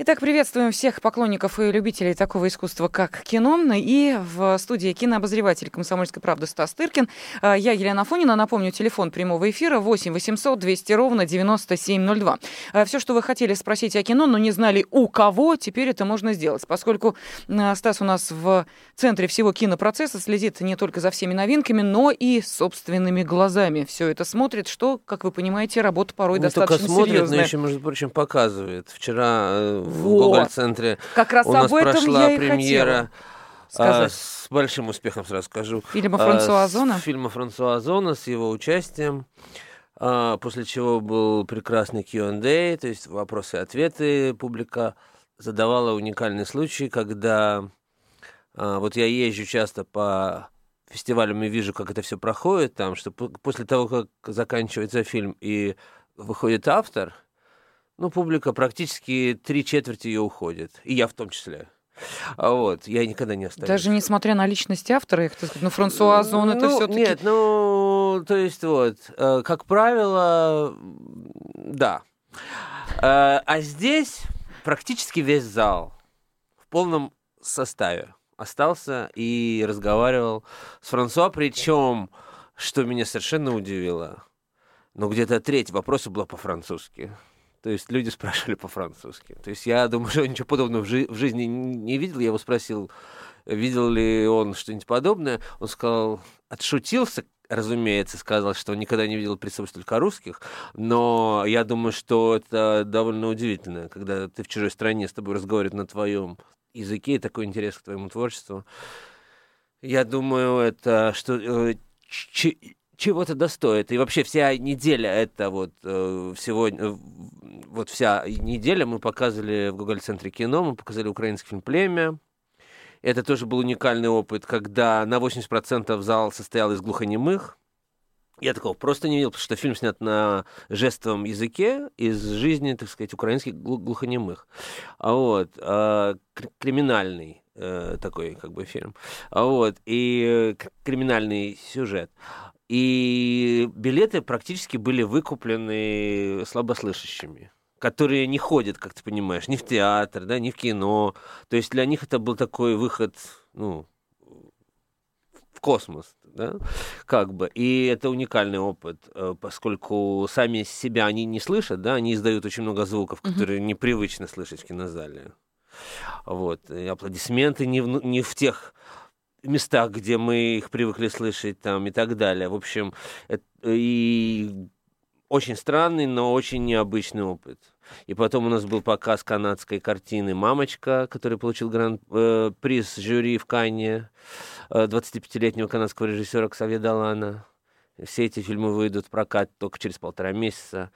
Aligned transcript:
Итак, 0.00 0.20
приветствуем 0.20 0.70
всех 0.70 1.00
поклонников 1.00 1.58
и 1.58 1.72
любителей 1.72 2.14
такого 2.14 2.46
искусства, 2.46 2.86
как 2.86 3.20
кино. 3.24 3.58
И 3.74 4.16
в 4.16 4.56
студии 4.58 4.92
кинообозреватель 4.92 5.70
«Комсомольской 5.70 6.22
правды» 6.22 6.46
Стас 6.46 6.72
Тыркин. 6.72 7.08
А, 7.42 7.54
я 7.58 7.72
Елена 7.72 8.04
Фонина. 8.04 8.36
Напомню, 8.36 8.70
телефон 8.70 9.10
прямого 9.10 9.50
эфира 9.50 9.80
8 9.80 10.12
800 10.12 10.56
200 10.56 10.92
ровно 10.92 11.26
9702. 11.26 12.38
А, 12.74 12.84
Все, 12.84 13.00
что 13.00 13.12
вы 13.12 13.22
хотели 13.22 13.54
спросить 13.54 13.96
о 13.96 14.04
кино, 14.04 14.26
но 14.26 14.38
не 14.38 14.52
знали 14.52 14.86
у 14.92 15.08
кого, 15.08 15.56
теперь 15.56 15.88
это 15.88 16.04
можно 16.04 16.32
сделать. 16.32 16.64
Поскольку 16.68 17.16
а, 17.48 17.74
Стас 17.74 18.00
у 18.00 18.04
нас 18.04 18.30
в 18.30 18.66
центре 18.94 19.26
всего 19.26 19.52
кинопроцесса 19.52 20.20
следит 20.20 20.60
не 20.60 20.76
только 20.76 21.00
за 21.00 21.10
всеми 21.10 21.34
новинками, 21.34 21.82
но 21.82 22.12
и 22.12 22.40
собственными 22.40 23.24
глазами. 23.24 23.84
Все 23.84 24.06
это 24.06 24.24
смотрит, 24.24 24.68
что, 24.68 25.00
как 25.04 25.24
вы 25.24 25.32
понимаете, 25.32 25.80
работа 25.80 26.14
порой 26.14 26.38
Не 26.38 26.44
достаточно 26.44 26.76
только 26.76 26.92
смотрит, 26.92 27.14
серьезная. 27.14 27.38
но 27.38 27.44
еще, 27.44 27.56
между 27.56 27.80
прочим, 27.80 28.10
показывает. 28.10 28.90
Вчера 28.94 29.48
э, 29.50 29.87
в. 29.88 30.02
Гоголь-центре 30.02 30.98
Как 31.14 31.32
раз 31.32 31.46
у 31.46 31.52
нас 31.52 31.70
об 31.70 31.74
этом 31.74 31.92
прошла 31.92 32.28
я 32.28 32.34
и 32.34 32.38
премьера 32.38 33.10
хотела 33.70 34.04
а, 34.04 34.08
сказать. 34.08 34.12
с 34.12 34.46
большим 34.50 34.88
успехом, 34.88 35.24
сразу 35.24 35.46
скажу. 35.46 35.82
Фильма 35.92 36.18
а, 36.18 36.24
Франсуа 36.24 36.66
с 36.66 36.70
Озона? 36.70 36.98
Фильма 36.98 37.28
Франсуа 37.28 37.76
Озона 37.76 38.14
с 38.14 38.26
его 38.26 38.50
участием. 38.50 39.26
А, 39.96 40.36
После 40.38 40.64
чего 40.64 41.00
был 41.00 41.44
прекрасный 41.44 42.02
Q&A, 42.02 42.76
то 42.76 42.88
есть 42.88 43.06
вопросы 43.06 43.56
и 43.56 43.60
ответы. 43.60 44.34
Публика 44.34 44.94
задавала 45.38 45.92
уникальный 45.92 46.46
случай, 46.46 46.88
когда 46.88 47.68
а, 48.54 48.78
вот 48.78 48.96
я 48.96 49.06
езжу 49.06 49.44
часто 49.44 49.84
по 49.84 50.48
фестивалям 50.90 51.42
и 51.42 51.48
вижу, 51.48 51.74
как 51.74 51.90
это 51.90 52.00
все 52.00 52.16
проходит 52.16 52.74
там, 52.74 52.96
что 52.96 53.10
после 53.10 53.66
того, 53.66 53.88
как 53.88 54.08
заканчивается 54.26 55.04
фильм 55.04 55.36
и 55.40 55.76
выходит 56.16 56.66
автор, 56.66 57.14
ну, 57.98 58.10
публика 58.10 58.52
практически 58.52 59.38
три 59.42 59.64
четверти 59.64 60.06
ее 60.06 60.20
уходит. 60.20 60.80
И 60.84 60.94
я 60.94 61.06
в 61.06 61.12
том 61.12 61.30
числе. 61.30 61.68
А 62.36 62.50
вот, 62.52 62.86
я 62.86 63.04
никогда 63.06 63.34
не 63.34 63.46
остаюсь. 63.46 63.68
Даже 63.68 63.90
несмотря 63.90 64.36
на 64.36 64.46
личность 64.46 64.88
автора, 64.90 65.24
их, 65.24 65.32
так 65.32 65.48
сказать, 65.48 65.62
ну, 65.62 65.70
Франсуа 65.70 66.20
Озон, 66.20 66.50
это 66.50 66.68
Ну, 66.68 66.76
все-таки... 66.76 66.98
Нет, 67.00 67.20
ну, 67.22 68.22
то 68.26 68.36
есть 68.36 68.62
вот, 68.62 68.96
э, 69.16 69.42
как 69.44 69.64
правило, 69.64 70.76
да. 71.54 72.02
Э, 73.02 73.40
А 73.44 73.60
здесь 73.60 74.22
практически 74.62 75.18
весь 75.20 75.42
зал 75.42 75.92
в 76.56 76.68
полном 76.68 77.12
составе 77.40 78.14
остался 78.36 79.10
и 79.16 79.64
разговаривал 79.68 80.44
с 80.80 80.90
Франсуа, 80.90 81.30
причем, 81.30 82.10
что 82.54 82.84
меня 82.84 83.04
совершенно 83.04 83.52
удивило, 83.54 84.22
ну, 84.94 85.08
где-то 85.08 85.40
треть 85.40 85.70
вопроса 85.72 86.10
была 86.10 86.26
по-французски. 86.26 87.10
То 87.62 87.70
есть 87.70 87.90
люди 87.90 88.08
спрашивали 88.10 88.54
по-французски. 88.54 89.34
То 89.42 89.50
есть 89.50 89.66
я 89.66 89.88
думаю, 89.88 90.10
что 90.10 90.26
ничего 90.26 90.46
подобного 90.46 90.82
в, 90.82 90.86
жи- 90.86 91.06
в 91.08 91.14
жизни 91.14 91.44
не 91.44 91.98
видел. 91.98 92.20
Я 92.20 92.26
его 92.26 92.38
спросил, 92.38 92.90
видел 93.46 93.88
ли 93.90 94.26
он 94.26 94.54
что-нибудь 94.54 94.86
подобное. 94.86 95.40
Он 95.58 95.68
сказал, 95.68 96.20
отшутился, 96.48 97.24
разумеется, 97.48 98.18
сказал, 98.18 98.54
что 98.54 98.72
он 98.72 98.78
никогда 98.78 99.06
не 99.06 99.16
видел 99.16 99.36
представителей 99.36 99.82
только 99.82 99.98
русских, 99.98 100.40
но 100.74 101.44
я 101.46 101.64
думаю, 101.64 101.92
что 101.92 102.36
это 102.36 102.84
довольно 102.84 103.28
удивительно, 103.28 103.88
когда 103.88 104.28
ты 104.28 104.42
в 104.42 104.48
чужой 104.48 104.70
стране 104.70 105.08
с 105.08 105.12
тобой 105.12 105.34
разговаривают 105.34 105.74
на 105.74 105.86
твоем 105.86 106.38
языке, 106.74 107.14
и 107.14 107.18
такой 107.18 107.46
интерес 107.46 107.78
к 107.78 107.82
твоему 107.82 108.08
творчеству. 108.08 108.64
Я 109.80 110.04
думаю, 110.04 110.58
это 110.58 111.12
что 111.14 111.36
э, 111.36 111.74
ч- 112.08 112.76
чего-то 112.98 113.34
достоит. 113.34 113.92
И 113.92 113.96
вообще 113.96 114.24
вся 114.24 114.54
неделя 114.58 115.10
это 115.10 115.50
вот 115.50 115.70
э, 115.84 116.34
сегодня, 116.36 116.80
э, 116.82 116.96
вот 117.68 117.88
вся 117.88 118.24
неделя 118.26 118.84
мы 118.84 118.98
показывали 118.98 119.70
в 119.70 119.76
Гоголь-центре 119.76 120.30
кино, 120.30 120.64
мы 120.64 120.76
показали 120.76 121.08
украинский 121.08 121.48
фильм 121.48 121.62
«Племя». 121.62 122.18
Это 123.00 123.22
тоже 123.22 123.46
был 123.46 123.58
уникальный 123.58 124.08
опыт, 124.08 124.44
когда 124.44 125.06
на 125.06 125.18
80% 125.18 126.02
зал 126.02 126.32
состоял 126.32 126.72
из 126.72 126.80
глухонемых. 126.80 127.56
Я 128.40 128.54
такого 128.54 128.74
просто 128.74 129.08
не 129.08 129.16
видел, 129.16 129.30
потому 129.30 129.42
что 129.44 129.54
фильм 129.54 129.76
снят 129.76 130.00
на 130.00 130.44
жестовом 130.68 131.22
языке 131.22 131.90
из 131.96 132.20
жизни, 132.20 132.74
так 132.74 132.88
сказать, 132.88 133.14
украинских 133.14 133.54
глу- 133.54 133.78
глухонемых. 133.78 134.48
А 134.98 135.12
вот, 135.12 135.54
кр- 135.54 136.18
криминальный 136.58 137.30
э, 137.30 137.47
такой 138.00 138.34
как 138.34 138.52
бы 138.52 138.64
фильм. 138.64 138.94
А 139.30 139.44
вот, 139.44 139.76
и 139.86 140.54
э, 140.60 140.66
криминальный 140.84 141.58
сюжет. 141.72 142.10
И 142.68 143.68
билеты 143.74 144.22
практически 144.22 144.76
были 144.76 145.02
выкуплены 145.02 146.44
слабослышащими 146.46 147.50
которые 147.78 148.26
не 148.26 148.38
ходят, 148.38 148.76
как 148.76 148.94
ты 148.94 149.02
понимаешь, 149.02 149.48
ни 149.48 149.56
в 149.56 149.64
театр, 149.64 150.24
да, 150.24 150.38
ни 150.38 150.50
в 150.50 150.56
кино. 150.56 151.14
То 151.48 151.56
есть 151.56 151.70
для 151.70 151.86
них 151.86 152.02
это 152.02 152.18
был 152.18 152.36
такой 152.36 152.76
выход, 152.76 153.14
ну, 153.52 153.86
в 155.52 155.60
космос, 155.60 156.16
да, 156.24 156.56
как 157.04 157.34
бы. 157.34 157.50
И 157.54 157.86
это 157.86 158.10
уникальный 158.10 158.58
опыт, 158.58 159.08
э, 159.14 159.34
поскольку 159.40 160.26
сами 160.30 160.62
себя 160.62 161.06
они 161.06 161.24
не 161.24 161.40
слышат, 161.40 161.80
да, 161.80 161.94
они 161.94 162.14
издают 162.14 162.44
очень 162.44 162.62
много 162.62 162.84
звуков, 162.84 163.20
которые 163.20 163.60
непривычно 163.60 164.26
слышать 164.26 164.62
в 164.62 164.66
кинозале. 164.66 165.32
Вот. 166.24 166.70
И 166.70 166.86
аплодисменты 166.86 167.66
не 167.66 167.80
в, 167.80 167.86
ну, 167.86 168.00
не 168.02 168.22
в 168.22 168.34
тех 168.34 168.74
местах, 169.42 169.90
где 169.90 170.18
мы 170.18 170.56
их 170.56 170.70
привыкли 170.70 171.08
слышать, 171.08 171.60
там, 171.60 171.86
и 171.86 171.90
так 171.90 172.16
далее. 172.16 172.48
В 172.48 172.54
общем, 172.54 172.92
это, 173.28 173.44
и 173.64 174.68
очень 175.28 175.56
странный, 175.56 176.06
но 176.06 176.32
очень 176.32 176.64
необычный 176.64 177.22
опыт. 177.22 177.58
И 178.06 178.14
потом 178.14 178.46
у 178.46 178.48
нас 178.48 178.64
был 178.64 178.82
показ 178.82 179.22
канадской 179.22 179.80
картины 179.80 180.34
«Мамочка», 180.34 181.06
который 181.10 181.38
получил 181.38 181.70
гран 181.70 182.00
э, 182.10 182.50
приз 182.60 182.96
жюри 182.96 183.36
в 183.38 183.46
Канне 183.46 184.10
э, 184.70 184.86
25-летнего 184.86 185.66
канадского 185.66 186.06
режиссера 186.06 186.48
Ксавье 186.48 186.78
Далана. 186.78 187.46
Все 188.02 188.24
эти 188.24 188.40
фильмы 188.40 188.74
выйдут 188.74 189.06
в 189.06 189.10
прокат 189.10 189.50
только 189.58 189.78
через 189.78 189.98
полтора 189.98 190.32
месяца. 190.32 190.90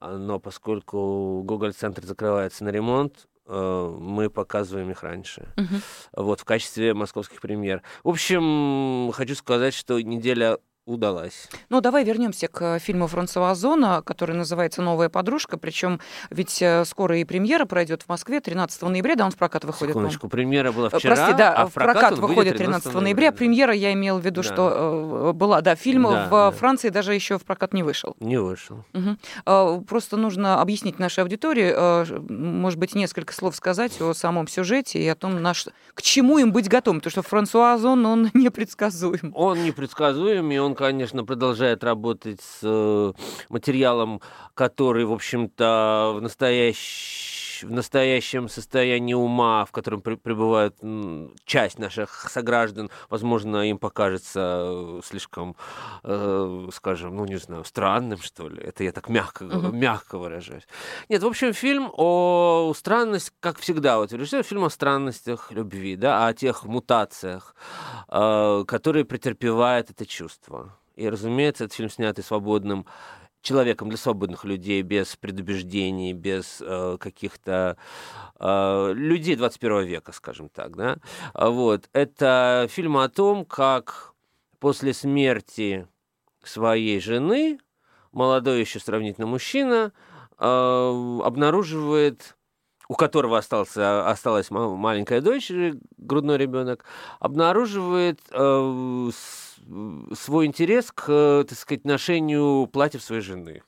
А, 0.00 0.16
Но 0.16 0.40
поскольку 0.40 1.42
Гоголь-центр 1.44 2.04
закрывается 2.04 2.64
на 2.64 2.70
ремонт, 2.70 3.28
э, 3.34 3.35
мы 3.48 4.30
показываем 4.30 4.90
их 4.90 5.02
раньше. 5.02 5.48
Мгм. 5.56 5.80
Вот, 6.12 6.40
в 6.40 6.44
качестве 6.44 6.94
московских 6.94 7.40
премьер. 7.40 7.82
В 8.02 8.08
общем, 8.08 9.10
хочу 9.12 9.34
сказать, 9.34 9.74
что 9.74 10.00
неделя 10.00 10.58
удалась. 10.86 11.48
Ну, 11.68 11.80
давай 11.80 12.04
вернемся 12.04 12.46
к 12.48 12.78
фильму 12.78 13.08
Франсуа 13.08 13.50
Озона, 13.50 14.02
который 14.02 14.36
называется 14.36 14.82
«Новая 14.82 15.08
подружка». 15.08 15.58
Причем 15.58 16.00
ведь 16.30 16.62
э, 16.62 16.84
скоро 16.84 17.18
и 17.18 17.24
премьера 17.24 17.64
пройдет 17.66 18.02
в 18.04 18.08
Москве 18.08 18.40
13 18.40 18.82
ноября, 18.82 19.16
да, 19.16 19.24
он 19.26 19.32
в 19.32 19.36
прокат 19.36 19.64
выходит. 19.64 19.94
Секундочку, 19.94 20.28
премьера 20.28 20.70
была 20.72 20.88
Э, 20.92 20.98
вчера, 20.98 21.16
Прости, 21.16 21.34
да, 21.36 21.52
а 21.52 21.66
в 21.66 21.72
прокат 21.72 22.12
он 22.12 22.20
выходит 22.20 22.56
13 22.56 22.94
ноября. 22.94 23.30
да. 23.32 23.36
Премьера, 23.36 23.74
я 23.74 23.92
имел 23.92 24.18
в 24.18 24.24
виду, 24.24 24.42
Да. 24.42 24.48
что 24.48 25.30
э, 25.30 25.32
была, 25.32 25.60
да, 25.60 25.74
фильм 25.74 26.04
Да, 26.04 26.26
в 26.26 26.30
да. 26.30 26.50
Франции 26.52 26.88
даже 26.90 27.14
еще 27.14 27.38
в 27.38 27.44
прокат 27.44 27.72
не 27.74 27.82
вышел. 27.82 28.14
Не 28.20 28.38
вышел. 28.40 28.84
Мгм. 28.92 29.18
А, 29.44 29.80
Просто 29.80 30.16
нужно 30.16 30.60
объяснить 30.60 30.98
нашей 31.00 31.20
аудитории, 31.24 31.72
э, 31.74 32.20
может 32.28 32.78
быть, 32.78 32.94
несколько 32.94 33.32
слов 33.34 33.56
сказать 33.56 34.00
о 34.00 34.14
самом 34.14 34.46
сюжете 34.46 35.00
и 35.00 35.08
о 35.08 35.16
том, 35.16 35.42
на 35.42 35.52
ш- 35.52 35.72
к 35.94 36.02
чему 36.02 36.38
им 36.38 36.52
быть 36.52 36.68
готовым, 36.68 37.00
потому 37.00 37.10
что 37.10 37.22
Франсуа 37.22 37.72
Озон, 37.74 38.06
он 38.06 38.30
непредсказуем. 38.34 39.32
Он 39.34 39.64
непредсказуем, 39.64 40.50
и 40.52 40.58
он, 40.58 40.75
конечно, 40.76 41.24
продолжает 41.24 41.82
работать 41.82 42.40
с 42.40 42.60
э, 42.62 43.12
материалом, 43.48 44.20
который, 44.54 45.04
в 45.04 45.12
общем-то, 45.12 46.18
в, 46.22 46.72
настоящ... 47.62 47.64
в 47.64 47.72
настоящем 48.36 48.48
состоянии 48.48 49.14
ума, 49.14 49.64
в 49.64 49.72
котором 49.72 50.00
при- 50.00 50.16
пребывает 50.16 50.76
часть 51.44 51.78
наших 51.78 52.28
сограждан, 52.30 52.90
возможно, 53.10 53.68
им 53.68 53.78
покажется 53.78 54.40
э, 54.64 55.00
слишком, 55.04 55.56
э, 56.04 56.68
скажем, 56.72 57.16
ну, 57.16 57.24
не 57.24 57.36
знаю, 57.36 57.64
странным, 57.64 58.18
что 58.18 58.48
ли. 58.48 58.62
Это 58.62 58.84
я 58.84 58.92
так 58.92 59.08
мягко, 59.08 59.44
Мгм. 59.44 59.78
мягко 59.78 60.18
выражаюсь. 60.18 60.66
Нет, 61.08 61.22
в 61.22 61.26
общем, 61.26 61.52
фильм 61.52 61.90
о 61.92 62.72
странности, 62.76 63.32
как 63.40 63.58
всегда, 63.58 63.98
вот 63.98 64.12
режиссер, 64.12 64.42
фильм 64.42 64.64
о 64.64 64.70
странностях 64.70 65.52
любви, 65.52 65.96
да, 65.96 66.26
о 66.26 66.34
тех 66.34 66.64
мутациях, 66.64 67.54
э, 68.08 68.64
которые 68.66 69.04
претерпевает 69.04 69.90
это 69.90 70.06
чувство. 70.06 70.76
И, 70.96 71.08
разумеется, 71.08 71.64
этот 71.64 71.76
фильм 71.76 71.90
снятый 71.90 72.24
свободным 72.24 72.86
человеком 73.46 73.88
для 73.88 73.96
свободных 73.96 74.44
людей, 74.44 74.82
без 74.82 75.14
предубеждений, 75.16 76.12
без 76.12 76.60
э, 76.60 76.96
каких-то 76.98 77.76
э, 78.40 78.92
людей 78.92 79.36
21 79.36 79.84
века, 79.84 80.12
скажем 80.12 80.48
так, 80.48 80.76
да. 80.76 80.98
Вот. 81.32 81.88
Это 81.92 82.66
фильм 82.68 82.96
о 82.96 83.08
том, 83.08 83.44
как 83.44 84.12
после 84.58 84.92
смерти 84.92 85.86
своей 86.42 87.00
жены 87.00 87.58
молодой 88.12 88.60
еще 88.60 88.80
сравнительно 88.80 89.28
мужчина 89.28 89.92
э, 90.38 91.20
обнаруживает, 91.24 92.36
у 92.88 92.94
которого 92.94 93.38
остался, 93.38 94.08
осталась 94.08 94.50
ма- 94.50 94.74
маленькая 94.74 95.20
дочь, 95.20 95.52
э, 95.52 95.74
грудной 95.98 96.36
ребенок, 96.36 96.84
обнаруживает 97.20 98.18
э, 98.32 99.10
свой 100.14 100.46
интерес 100.46 100.92
к, 100.92 101.04
э, 101.08 101.44
так 101.48 101.58
сказать, 101.58 101.84
ношению 101.84 102.66
платьев 102.66 103.02
своей 103.02 103.22
жены. 103.22 103.62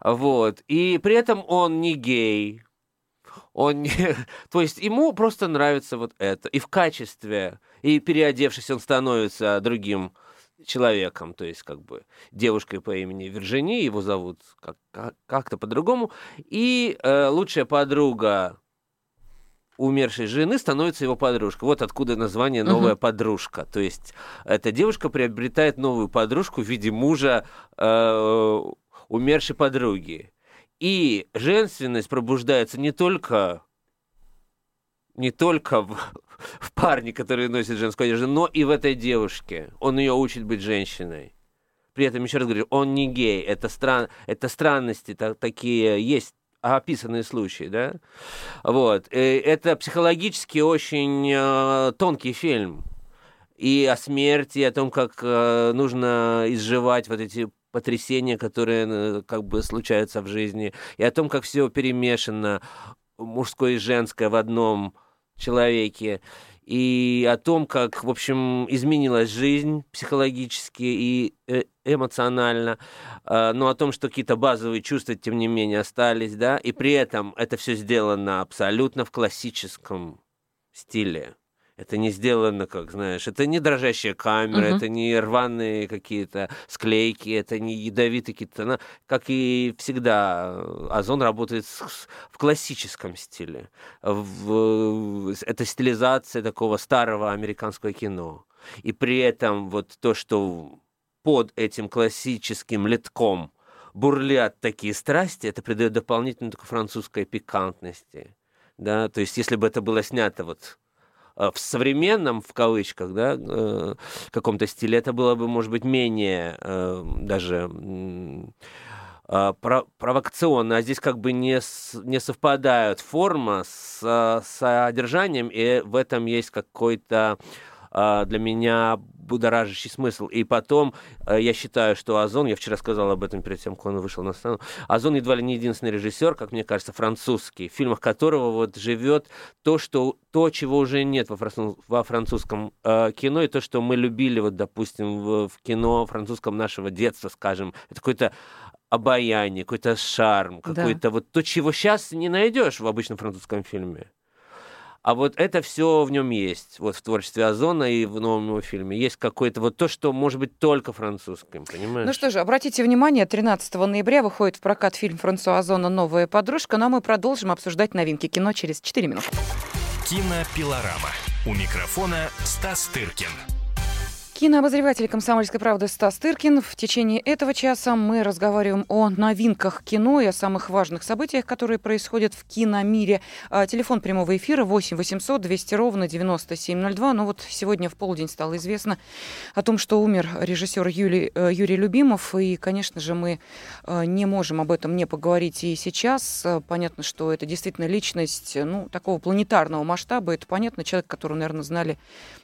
Вот. 0.00 0.62
И 0.68 0.98
при 1.02 1.14
этом 1.14 1.44
он 1.46 1.80
не 1.80 1.94
гей. 1.94 2.62
Он 3.52 3.82
не... 3.82 3.90
То 4.50 4.60
есть 4.60 4.78
ему 4.78 5.12
просто 5.12 5.48
нравится 5.48 5.98
вот 5.98 6.14
это. 6.18 6.48
И 6.48 6.58
в 6.58 6.68
качестве, 6.68 7.60
и 7.82 8.00
переодевшись, 8.00 8.70
он 8.70 8.80
становится 8.80 9.60
другим 9.60 10.12
человеком, 10.66 11.34
то 11.34 11.44
есть 11.44 11.62
как 11.62 11.80
бы 11.80 12.04
девушкой 12.32 12.80
по 12.80 12.96
имени 12.96 13.24
Виржини, 13.28 13.84
его 13.84 14.02
зовут 14.02 14.40
как- 14.60 14.76
как- 14.90 15.14
как-то 15.26 15.56
по-другому, 15.56 16.10
и 16.36 16.98
э, 17.00 17.28
лучшая 17.28 17.64
подруга 17.64 18.58
умершей 19.78 20.26
жены 20.26 20.58
становится 20.58 21.04
его 21.04 21.16
подружкой. 21.16 21.66
Вот 21.68 21.80
откуда 21.80 22.16
название 22.16 22.64
«Новая 22.64 22.92
Мгм. 22.92 22.98
подружка». 22.98 23.64
То 23.64 23.80
есть 23.80 24.12
эта 24.44 24.72
девушка 24.72 25.08
приобретает 25.08 25.78
новую 25.78 26.08
подружку 26.08 26.60
в 26.62 26.66
виде 26.66 26.90
мужа 26.90 27.46
э, 27.78 28.62
умершей 29.08 29.56
подруги. 29.56 30.32
И 30.80 31.28
женственность 31.32 32.08
пробуждается 32.08 32.78
не 32.78 32.92
только 32.92 33.62
не 35.14 35.30
только 35.32 35.82
в, 35.82 35.96
в 36.60 36.72
парне, 36.72 37.12
который 37.12 37.48
носит 37.48 37.78
женскую 37.78 38.06
одежду, 38.06 38.26
но 38.28 38.46
и 38.46 38.64
в 38.64 38.70
этой 38.70 38.94
девушке. 38.94 39.72
Он 39.80 39.98
ее 39.98 40.12
учит 40.12 40.44
быть 40.44 40.60
женщиной. 40.60 41.34
При 41.92 42.04
этом, 42.06 42.22
еще 42.22 42.38
раз 42.38 42.46
говорю, 42.46 42.66
он 42.70 42.94
не 42.94 43.08
гей. 43.08 43.42
Это, 43.42 43.68
стран... 43.68 44.08
это 44.26 44.48
странности 44.48 45.14
та- 45.14 45.34
такие 45.34 46.00
есть 46.00 46.32
описанные 46.60 47.22
случаи, 47.22 47.64
да? 47.64 47.94
Вот. 48.64 49.06
И 49.10 49.18
это 49.18 49.76
психологически 49.76 50.58
очень 50.58 51.30
э, 51.32 51.92
тонкий 51.98 52.32
фильм. 52.32 52.84
И 53.56 53.88
о 53.90 53.96
смерти, 53.96 54.60
и 54.60 54.64
о 54.64 54.72
том, 54.72 54.90
как 54.90 55.18
э, 55.22 55.72
нужно 55.74 56.44
изживать 56.48 57.08
вот 57.08 57.20
эти 57.20 57.48
потрясения, 57.72 58.38
которые 58.38 58.86
э, 58.88 59.22
как 59.26 59.44
бы 59.44 59.62
случаются 59.62 60.22
в 60.22 60.28
жизни, 60.28 60.72
и 60.96 61.04
о 61.04 61.10
том, 61.10 61.28
как 61.28 61.44
все 61.44 61.68
перемешано, 61.68 62.62
мужское 63.18 63.72
и 63.72 63.78
женское 63.78 64.28
в 64.28 64.36
одном 64.36 64.94
человеке, 65.36 66.20
и 66.68 67.26
о 67.26 67.38
том, 67.38 67.66
как, 67.66 68.04
в 68.04 68.10
общем, 68.10 68.66
изменилась 68.68 69.30
жизнь 69.30 69.84
психологически 69.90 70.82
и 70.82 71.34
э, 71.46 71.62
эмоционально, 71.86 72.78
э, 73.24 73.52
но 73.54 73.68
о 73.68 73.74
том, 73.74 73.90
что 73.90 74.08
какие-то 74.08 74.36
базовые 74.36 74.82
чувства, 74.82 75.14
тем 75.14 75.38
не 75.38 75.48
менее, 75.48 75.80
остались, 75.80 76.34
да, 76.36 76.58
и 76.58 76.72
при 76.72 76.92
этом 76.92 77.32
это 77.38 77.56
все 77.56 77.74
сделано 77.74 78.42
абсолютно 78.42 79.06
в 79.06 79.10
классическом 79.10 80.20
стиле. 80.74 81.37
Это 81.78 81.96
не 81.96 82.10
сделано, 82.10 82.66
как 82.66 82.90
знаешь, 82.90 83.28
это 83.28 83.46
не 83.46 83.60
дрожащая 83.60 84.12
камера, 84.12 84.66
Мгм. 84.66 84.76
это 84.76 84.88
не 84.88 85.18
рваные 85.20 85.86
какие-то 85.86 86.50
склейки, 86.66 87.30
это 87.30 87.60
не 87.60 87.72
ядовитые 87.74 88.34
какие-то 88.34 88.56
тона. 88.56 88.80
Как 89.06 89.24
и 89.28 89.72
всегда, 89.78 90.60
Озон 90.90 91.22
работает 91.22 91.64
в 91.64 92.36
классическом 92.36 93.14
стиле. 93.14 93.70
В- 94.02 95.34
это 95.46 95.64
стилизация 95.64 96.42
такого 96.42 96.78
старого 96.78 97.30
американского 97.30 97.92
кино. 97.92 98.44
И 98.82 98.90
при 98.90 99.18
этом 99.18 99.70
вот 99.70 99.96
то, 100.00 100.14
что 100.14 100.80
под 101.22 101.52
этим 101.54 101.88
классическим 101.88 102.88
литком 102.88 103.52
бурлят 103.94 104.58
такие 104.60 104.94
страсти, 104.94 105.46
это 105.46 105.62
придает 105.62 105.92
дополнительную 105.92 106.50
такой 106.50 106.66
французской 106.66 107.24
пикантности. 107.24 108.34
Да? 108.78 109.08
То 109.08 109.20
есть, 109.20 109.36
если 109.36 109.54
бы 109.54 109.68
это 109.68 109.80
было 109.80 110.02
снято 110.02 110.44
вот 110.44 110.76
в 111.38 111.58
современном, 111.58 112.40
в 112.40 112.52
кавычках, 112.52 113.12
да, 113.12 113.36
э, 113.38 113.94
каком-то 114.30 114.66
стиле, 114.66 114.98
это 114.98 115.12
было 115.12 115.34
бы, 115.34 115.48
может 115.48 115.70
быть, 115.70 115.84
менее 115.84 116.56
э, 116.60 117.04
даже 117.20 117.70
провокационно, 119.26 120.78
а 120.78 120.82
здесь 120.82 121.00
как 121.00 121.18
бы 121.18 121.32
не, 121.32 121.60
не 122.04 122.18
совпадают 122.18 123.00
форма 123.00 123.62
с 123.62 124.42
содержанием, 124.42 125.48
и 125.48 125.82
в 125.84 125.96
этом 125.96 126.24
есть 126.24 126.50
какой-то 126.50 127.36
для 127.92 128.38
меня 128.38 128.98
будоражащий 129.28 129.90
смысл. 129.90 130.26
И 130.26 130.42
потом 130.44 130.94
э, 131.26 131.40
я 131.40 131.52
считаю, 131.52 131.94
что 131.94 132.18
Озон, 132.18 132.46
я 132.46 132.56
вчера 132.56 132.76
сказал 132.76 133.10
об 133.10 133.22
этом 133.22 133.42
перед 133.42 133.60
тем, 133.60 133.76
как 133.76 133.86
он 133.86 133.98
вышел 133.98 134.22
на 134.24 134.32
сцену, 134.32 134.58
Озон 134.88 135.14
едва 135.14 135.36
ли 135.36 135.42
не 135.42 135.54
единственный 135.54 135.92
режиссер, 135.92 136.34
как 136.34 136.52
мне 136.52 136.64
кажется, 136.64 136.92
французский, 136.92 137.68
в 137.68 137.72
фильмах 137.72 138.00
которого 138.00 138.50
вот 138.50 138.76
живет 138.76 139.28
то, 139.62 139.78
что, 139.78 140.16
то 140.32 140.50
чего 140.50 140.78
уже 140.78 141.04
нет 141.04 141.28
во, 141.30 141.36
француз- 141.36 141.76
во 141.86 142.02
французском 142.02 142.72
э, 142.82 143.12
кино, 143.12 143.42
и 143.42 143.48
то, 143.48 143.60
что 143.60 143.80
мы 143.80 143.96
любили, 143.96 144.40
вот, 144.40 144.56
допустим, 144.56 145.18
в, 145.18 145.48
в 145.48 145.62
кино 145.62 146.06
французском 146.06 146.56
нашего 146.56 146.90
детства, 146.90 147.28
скажем. 147.28 147.74
Это 147.90 148.00
какой-то 148.00 148.32
обаяние, 148.90 149.64
какой-то 149.64 149.96
шарм, 149.96 150.60
Да. 150.64 150.74
какой-то 150.74 151.10
вот 151.10 151.30
то, 151.30 151.42
чего 151.42 151.72
сейчас 151.72 152.12
не 152.12 152.28
найдешь 152.28 152.80
в 152.80 152.86
обычном 152.86 153.18
французском 153.18 153.62
фильме. 153.62 154.10
А 155.02 155.14
вот 155.14 155.34
это 155.36 155.62
все 155.62 156.04
в 156.04 156.10
нем 156.10 156.30
есть, 156.30 156.80
вот 156.80 156.96
в 156.96 157.02
творчестве 157.02 157.46
Озона 157.46 157.84
и 157.84 158.04
в 158.04 158.20
новом 158.20 158.48
его 158.48 158.60
фильме. 158.60 158.98
Есть 158.98 159.16
какое-то 159.16 159.60
вот 159.60 159.76
то, 159.76 159.88
что 159.88 160.12
может 160.12 160.40
быть 160.40 160.58
только 160.58 160.92
французским, 160.92 161.64
понимаешь? 161.64 162.06
Ну 162.06 162.12
что 162.12 162.30
же, 162.30 162.40
обратите 162.40 162.82
внимание, 162.82 163.24
13 163.24 163.74
ноября 163.74 164.22
выходит 164.22 164.56
в 164.56 164.60
прокат 164.60 164.96
фильм 164.96 165.16
Франсуа 165.16 165.58
Озона 165.58 165.88
«Новая 165.88 166.26
подружка», 166.26 166.76
но 166.76 166.88
мы 166.88 167.00
продолжим 167.00 167.50
обсуждать 167.50 167.94
новинки 167.94 168.26
кино 168.26 168.52
через 168.52 168.80
4 168.80 169.06
минуты. 169.06 169.28
Кинопилорама. 170.08 171.10
У 171.46 171.54
микрофона 171.54 172.28
Стас 172.44 172.88
Тыркин. 172.88 173.57
Кинообозреватель 174.38 175.08
«Комсомольской 175.08 175.58
правды» 175.58 175.88
Стас 175.88 176.16
Тыркин. 176.18 176.62
В 176.62 176.76
течение 176.76 177.18
этого 177.18 177.52
часа 177.52 177.96
мы 177.96 178.22
разговариваем 178.22 178.84
о 178.86 179.10
новинках 179.10 179.82
кино 179.82 180.20
и 180.20 180.26
о 180.26 180.32
самых 180.32 180.70
важных 180.70 181.02
событиях, 181.02 181.44
которые 181.44 181.80
происходят 181.80 182.34
в 182.34 182.44
киномире. 182.44 183.20
А, 183.50 183.66
Телефон 183.66 184.00
прямого 184.00 184.36
эфира 184.36 184.64
8 184.64 184.96
800 184.96 185.40
200 185.40 185.74
ровно 185.74 186.06
9702. 186.06 187.14
Ну 187.14 187.24
вот 187.24 187.44
сегодня 187.48 187.88
в 187.88 187.96
полдень 187.96 188.28
стало 188.28 188.58
известно 188.58 188.96
о 189.56 189.62
том, 189.62 189.76
что 189.76 190.00
умер 190.00 190.28
режиссер 190.40 190.86
Юлий, 190.86 191.32
э, 191.34 191.50
Юрий 191.52 191.74
Любимов. 191.74 192.32
И, 192.36 192.54
конечно 192.54 193.00
же, 193.00 193.16
мы 193.16 193.40
э, 193.88 194.04
не 194.04 194.24
можем 194.24 194.60
об 194.60 194.70
этом 194.70 194.94
не 194.94 195.08
поговорить 195.08 195.64
и 195.64 195.74
сейчас. 195.74 196.42
Э, 196.44 196.60
Понятно, 196.60 197.02
что 197.02 197.32
это 197.32 197.44
действительно 197.44 197.88
личность 197.88 198.52
ну, 198.54 198.88
такого 198.88 199.18
планетарного 199.18 199.82
масштаба. 199.82 200.34
Это 200.34 200.46
понятно, 200.46 200.84
человек, 200.84 201.08
которого, 201.08 201.38
наверное, 201.38 201.64
знали 201.64 201.98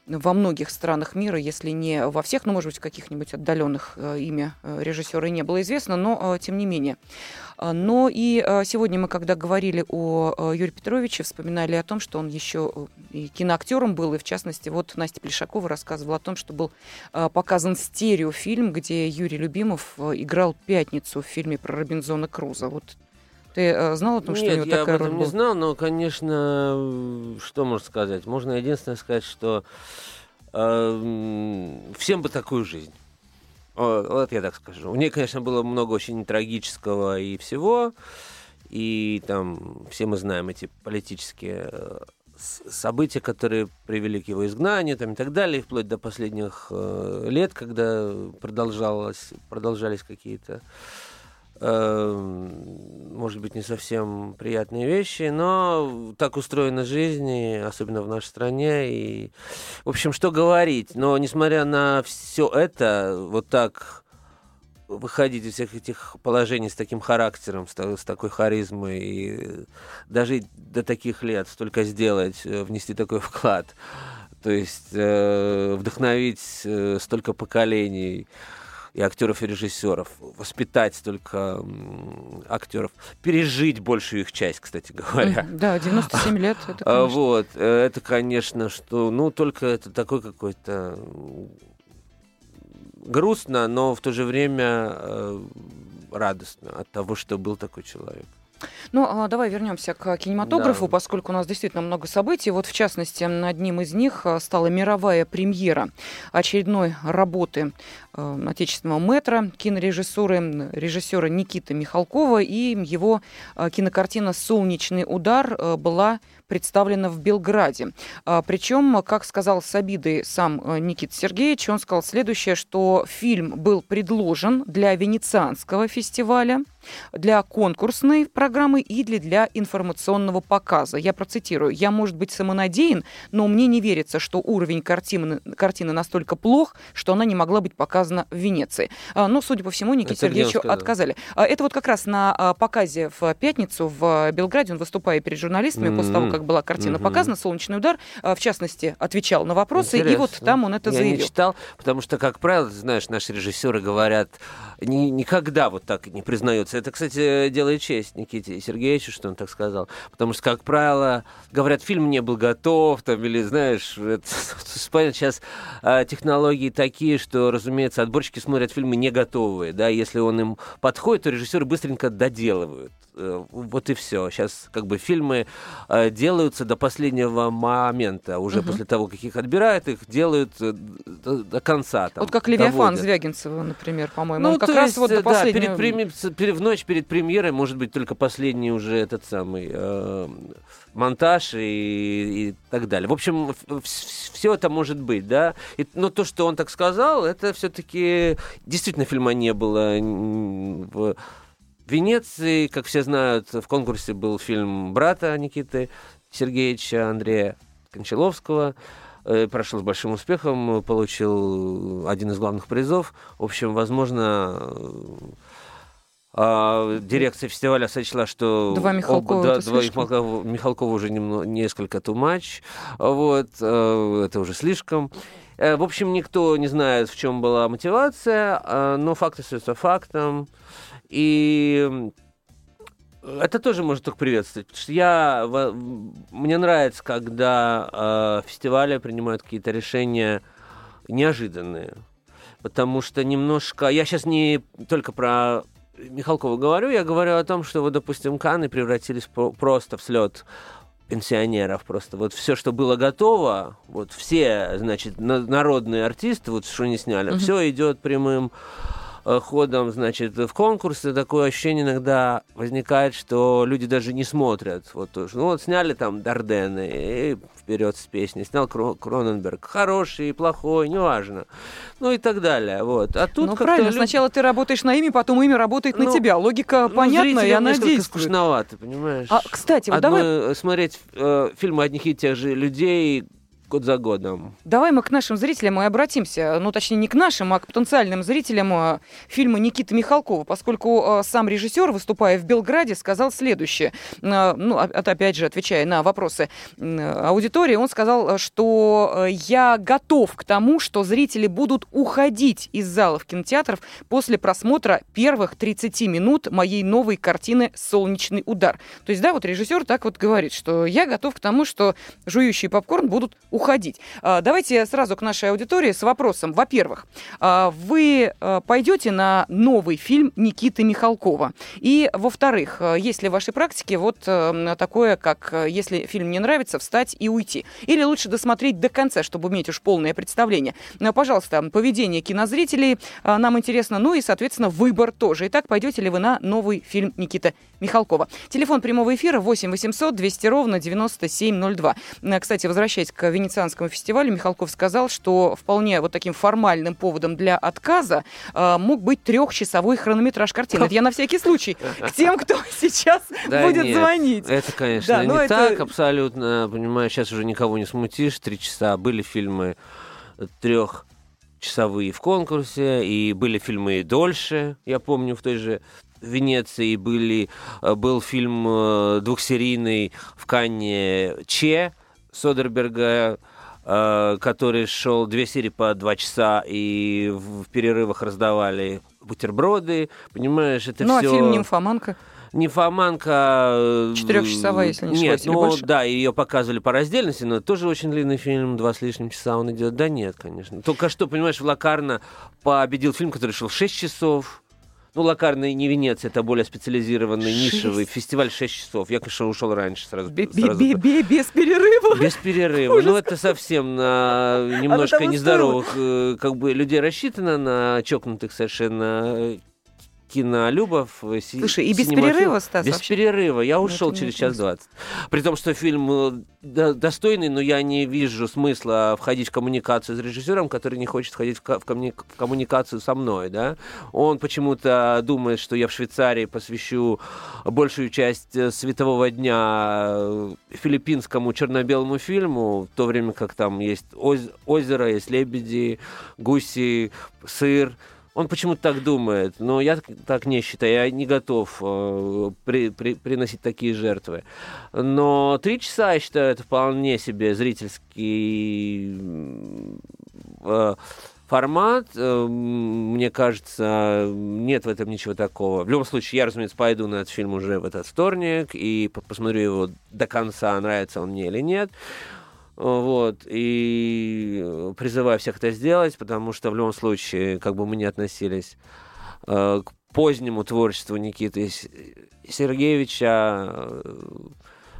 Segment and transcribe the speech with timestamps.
[0.08, 4.18] во многих странах мира, если не во всех, ну, может быть, в каких-нибудь отдаленных э,
[4.20, 6.96] имя э, режиссера и не было известно, но э, тем не менее.
[7.60, 12.88] Но и сегодня мы, когда говорили о Юрии Петровиче, вспоминали о том, что он еще
[13.12, 16.72] и киноактером был, и в частности, вот Настя Плешакова рассказывала о том, что был
[17.12, 22.68] показан стереофильм, где Юрий Любимов играл пятницу в фильме про Робинзона Круза.
[22.68, 22.96] Вот
[23.54, 25.30] ты знал о том, что у Нет, него я такая об этом роль не была?
[25.30, 28.26] знал, но, конечно, что можно сказать?
[28.26, 29.62] Можно единственное сказать, что
[30.54, 32.92] всем бы такую жизнь.
[33.74, 34.90] Вот я так скажу.
[34.90, 37.92] У нее, конечно, было много очень трагического и всего.
[38.70, 41.98] И там все мы знаем эти политические э,
[42.36, 47.54] события, которые привели к его изгнанию там, и так далее, вплоть до последних э, лет,
[47.54, 50.60] когда продолжалось, продолжались какие-то
[51.64, 58.90] может быть, не совсем приятные вещи, но так устроена жизнь, особенно в нашей стране.
[58.90, 59.30] И,
[59.84, 60.94] в общем, что говорить.
[60.94, 64.04] Но, несмотря на все это, вот так
[64.88, 69.66] выходить из всех этих положений с таким характером, с, с такой харизмой, и
[70.08, 73.74] дожить до таких лет, столько сделать, э, внести такой вклад,
[74.42, 78.26] то есть э, вдохновить э, столько поколений,
[78.94, 81.60] и актеров, и режиссеров, воспитать столько
[82.48, 85.46] актеров, пережить большую их часть, кстати говоря.
[85.50, 86.56] Да, 97 лет.
[86.68, 90.96] Это, А, конечно, Вот, э, это, конечно, что, ну, только это такой какой-то
[93.04, 95.42] грустно, но в то же время э,
[96.12, 98.26] радостно от того, что был такой человек.
[98.92, 100.90] Ну, а давай вернемся к кинематографу, да.
[100.90, 102.50] поскольку у нас действительно много событий.
[102.50, 105.88] Вот, в частности, одним из них а, стала мировая премьера
[106.32, 107.72] очередной работы
[108.14, 113.20] э, отечественного метра, кинорежиссуры, режиссера Никиты Михалкова, и его
[113.70, 117.88] кинокартина «Солнечный удар» была представлена в Белграде.
[118.24, 123.82] А, причем, как сказал с обидой сам Никита Сергеевич, он сказал следующее, что фильм был
[123.82, 126.60] предложен для Венецианского фестиваля,
[127.12, 130.96] для конкурсной программы или для информационного показа.
[130.96, 131.70] Я процитирую.
[131.70, 137.12] «Я, может быть, самонадеян, но мне не верится, что уровень картины, картины настолько плох, что
[137.12, 138.90] она не могла быть показана в Венеции».
[139.14, 141.16] А, но, судя по всему, Никите Сергеевичу отказали.
[141.34, 145.88] А, это вот как раз на показе в пятницу в Белграде, он выступая перед журналистами
[145.88, 145.96] mm-hmm.
[145.96, 147.04] после того, как была картина угу.
[147.04, 150.14] показана, «Солнечный удар», в частности, отвечал на вопросы, Интересно.
[150.14, 151.12] и вот там он это Я заявил.
[151.12, 154.30] Я не читал, потому что, как правило, знаешь, наши режиссеры говорят,
[154.80, 156.78] ни, никогда вот так не признаются.
[156.78, 159.88] Это, кстати, делает честь Никите Сергеевичу, что он так сказал.
[160.10, 164.26] Потому что, как правило, говорят, фильм не был готов, там, или, знаешь, это,
[165.12, 165.42] сейчас
[165.82, 171.24] а, технологии такие, что, разумеется, отборщики смотрят фильмы не готовые, да, если он им подходит,
[171.24, 172.92] то режиссеры быстренько доделывают.
[173.16, 174.28] Э, вот и все.
[174.30, 175.46] Сейчас как бы фильмы
[175.88, 178.38] э, делаются до последнего момента.
[178.38, 178.68] Уже угу.
[178.68, 182.08] после того, как их отбирают, их делают э, до, до конца.
[182.08, 184.42] Там, вот как Левиафан Звягинцева, например, по-моему.
[184.42, 185.76] Ну, Он как раз есть, вот до последнего...
[185.76, 190.28] перед, перед, в ночь перед премьерой, может быть, только последний уже этот самый э,
[190.94, 193.08] монтаж и, и так далее.
[193.08, 195.54] В общем, все это может быть, да.
[195.76, 201.16] И, но то, что он так сказал, это все-таки действительно фильма не было в
[201.86, 205.90] в Венеции, как все знают, в конкурсе был фильм брата Никиты
[206.30, 207.56] Сергеевича Андрея
[207.90, 208.74] Кончаловского.
[209.26, 213.14] Э, прошел с большим успехом, получил один из главных призов.
[213.38, 214.74] В общем, возможно,
[216.36, 221.98] а, дирекция фестиваля сочла, что два Михалкова, оба, да, два Михалкова, Михалкова уже немного, несколько
[221.98, 222.60] much.
[222.98, 225.12] Вот, э, это уже слишком.
[225.58, 230.48] Э, в общем, никто не знает, в чем была мотивация, но факт остается фактом.
[231.08, 232.10] И
[233.22, 234.66] это тоже можно только приветствовать.
[234.66, 235.46] Потому что я,
[236.32, 240.42] мне нравится, когда э, фестивали принимают какие-то решения
[241.06, 241.94] неожиданные.
[242.60, 243.86] Потому что немножко...
[243.86, 245.62] Я сейчас не только про
[245.98, 250.44] Михалкова говорю, я говорю о том, что, вот, допустим, Каны превратились просто в слет
[251.08, 252.16] пенсионеров просто.
[252.16, 257.38] Вот все, что было готово, вот все, значит, народные артисты, вот что не сняли, угу.
[257.38, 258.50] все идет прямым
[259.24, 264.90] ходом, значит, в конкурсы, такое ощущение иногда возникает, что люди даже не смотрят.
[264.94, 265.38] Вот тоже.
[265.38, 268.44] Ну вот сняли там Дардены и вперед с песней.
[268.44, 269.64] Снял Кроненберг.
[269.64, 271.46] Хороший, плохой, неважно.
[272.00, 272.84] Ну и так далее.
[272.84, 273.16] Вот.
[273.16, 273.96] А тут ну правильно, люди...
[273.96, 276.36] сначала ты работаешь на имя, потом имя работает ну, на тебя.
[276.36, 278.02] Логика ну, понятна, и она действует.
[278.02, 279.28] скучновато, понимаешь?
[279.30, 280.54] А, кстати, вот Одно, давай...
[280.54, 283.24] Смотреть э, фильмы одних и тех же людей
[283.74, 284.54] год за годом.
[284.64, 286.60] Давай мы к нашим зрителям и обратимся.
[286.60, 291.22] Ну, точнее, не к нашим, а к потенциальным зрителям а, фильма Никиты Михалкова, поскольку а,
[291.24, 293.92] сам режиссер, выступая в Белграде, сказал следующее.
[294.22, 300.78] А, ну, опять же, отвечая на вопросы аудитории, он сказал, что я готов к тому,
[300.78, 307.72] что зрители будут уходить из залов кинотеатров после просмотра первых 30 минут моей новой картины
[307.74, 308.78] «Солнечный удар».
[309.04, 312.68] То есть, да, вот режиссер так вот говорит, что я готов к тому, что жующие
[312.68, 313.63] попкорн будут уходить.
[314.20, 316.52] А, давайте сразу к нашей аудитории с вопросом.
[316.52, 317.06] Во-первых,
[317.40, 321.52] а, вы а, пойдете на новый фильм Никиты Михалкова?
[321.76, 327.16] И, во-вторых, есть ли в вашей практике вот такое, как если фильм не нравится, встать
[327.18, 327.64] и уйти?
[327.86, 330.74] Или лучше досмотреть до конца, чтобы иметь уж полное представление?
[331.14, 335.46] Пожалуйста, поведение кинозрителей нам интересно, ну и, соответственно, выбор тоже.
[335.46, 338.28] Итак, пойдете ли вы на новый фильм Никиты Михалкова?
[338.50, 341.94] Телефон прямого эфира 8 800 200 ровно 9702.
[342.40, 348.24] Кстати, возвращаясь к Венецианскому фестивалю Михалков сказал, что вполне вот таким формальным поводом для отказа
[348.54, 350.84] э, мог быть трехчасовой хронометраж картины.
[350.84, 354.46] Это я на всякий случай к тем, кто сейчас будет звонить.
[354.48, 356.68] Это, конечно, не так абсолютно.
[356.72, 358.38] Понимаю, сейчас уже никого не смутишь.
[358.38, 358.96] Три часа.
[358.96, 359.76] Были фильмы
[360.60, 361.06] трех
[361.60, 365.80] часовые в конкурсе, и были фильмы и дольше, я помню, в той же
[366.20, 367.48] Венеции были,
[367.82, 371.92] э, был фильм э, двухсерийный в Канне «Че»,
[372.34, 373.38] Содерберга,
[373.84, 381.04] э, который шел две серии по два часа, и в перерывах раздавали бутерброды, понимаешь, это
[381.04, 381.28] ну, все...
[381.28, 382.16] Ну, а фильм «Нимфоманка»?
[382.54, 383.70] Нимфоманка...
[383.72, 385.84] Э, Четырехчасовая, если не Нет, ну, больше?
[385.84, 389.72] да, ее показывали по раздельности, но тоже очень длинный фильм, два с лишним часа он
[389.72, 389.96] идет.
[389.96, 390.80] Да нет, конечно.
[390.80, 392.20] Только что, понимаешь, в Лакарно
[392.62, 394.62] победил фильм, который шел 6 часов,
[395.14, 399.10] Ну, Локарный не Венеция, это более специализированный, нишевый фестиваль 6 часов.
[399.10, 400.28] Я, конечно, ушел раньше сразу.
[400.30, 402.16] Бе- бе- бе- бе- Без перерыва.
[402.20, 403.00] без перерыва.
[403.00, 409.34] Ну, это совсем на немножко того нездоровых э, как бы людей рассчитано, на чокнутых совершенно
[409.36, 409.58] э,
[410.28, 411.22] кинолюбов.
[411.22, 413.14] э, Слушай, и без перерыва, Стас, Без вообще?
[413.16, 413.60] перерыва.
[413.60, 414.88] Я Ну, ушел это через час двадцать.
[415.30, 420.16] При том, что фильм э, до- достойный, но я не вижу смысла входить в коммуникацию
[420.16, 423.76] с режиссером, который не хочет входить в, ко- в коммуни- в коммуникацию со мной, да.
[424.12, 427.20] Он почему-то думает, что я в Швейцарии посвящу
[427.64, 434.50] большую часть э, светового дня филиппинскому черно-белому фильму, в то время как там есть оз-
[434.66, 435.98] озеро, есть лебеди,
[436.38, 437.12] гуси,
[437.46, 437.96] сыр.
[438.34, 443.14] Он почему-то так думает, но я так- не считаю, я не готов э, при- при-
[443.14, 444.42] приносить такие жертвы.
[444.92, 449.20] Но три часа, я считаю, это вполне себе зрительский
[450.64, 450.94] э,
[451.46, 452.06] формат.
[452.16, 455.84] Э, Мне кажется, нет в этом ничего такого.
[455.84, 459.20] В любом случае, я, разумеется, пойду на этот фильм уже в этот вторник и по-
[459.20, 461.90] посмотрю его до конца, нравится он мне или нет.
[462.76, 468.04] Вот, и призываю всех это сделать, потому что в любом случае, как бы мы ни
[468.04, 468.76] относились
[469.46, 471.88] э, к позднему творчеству Никиты С-
[472.48, 474.02] Сергеевича, э,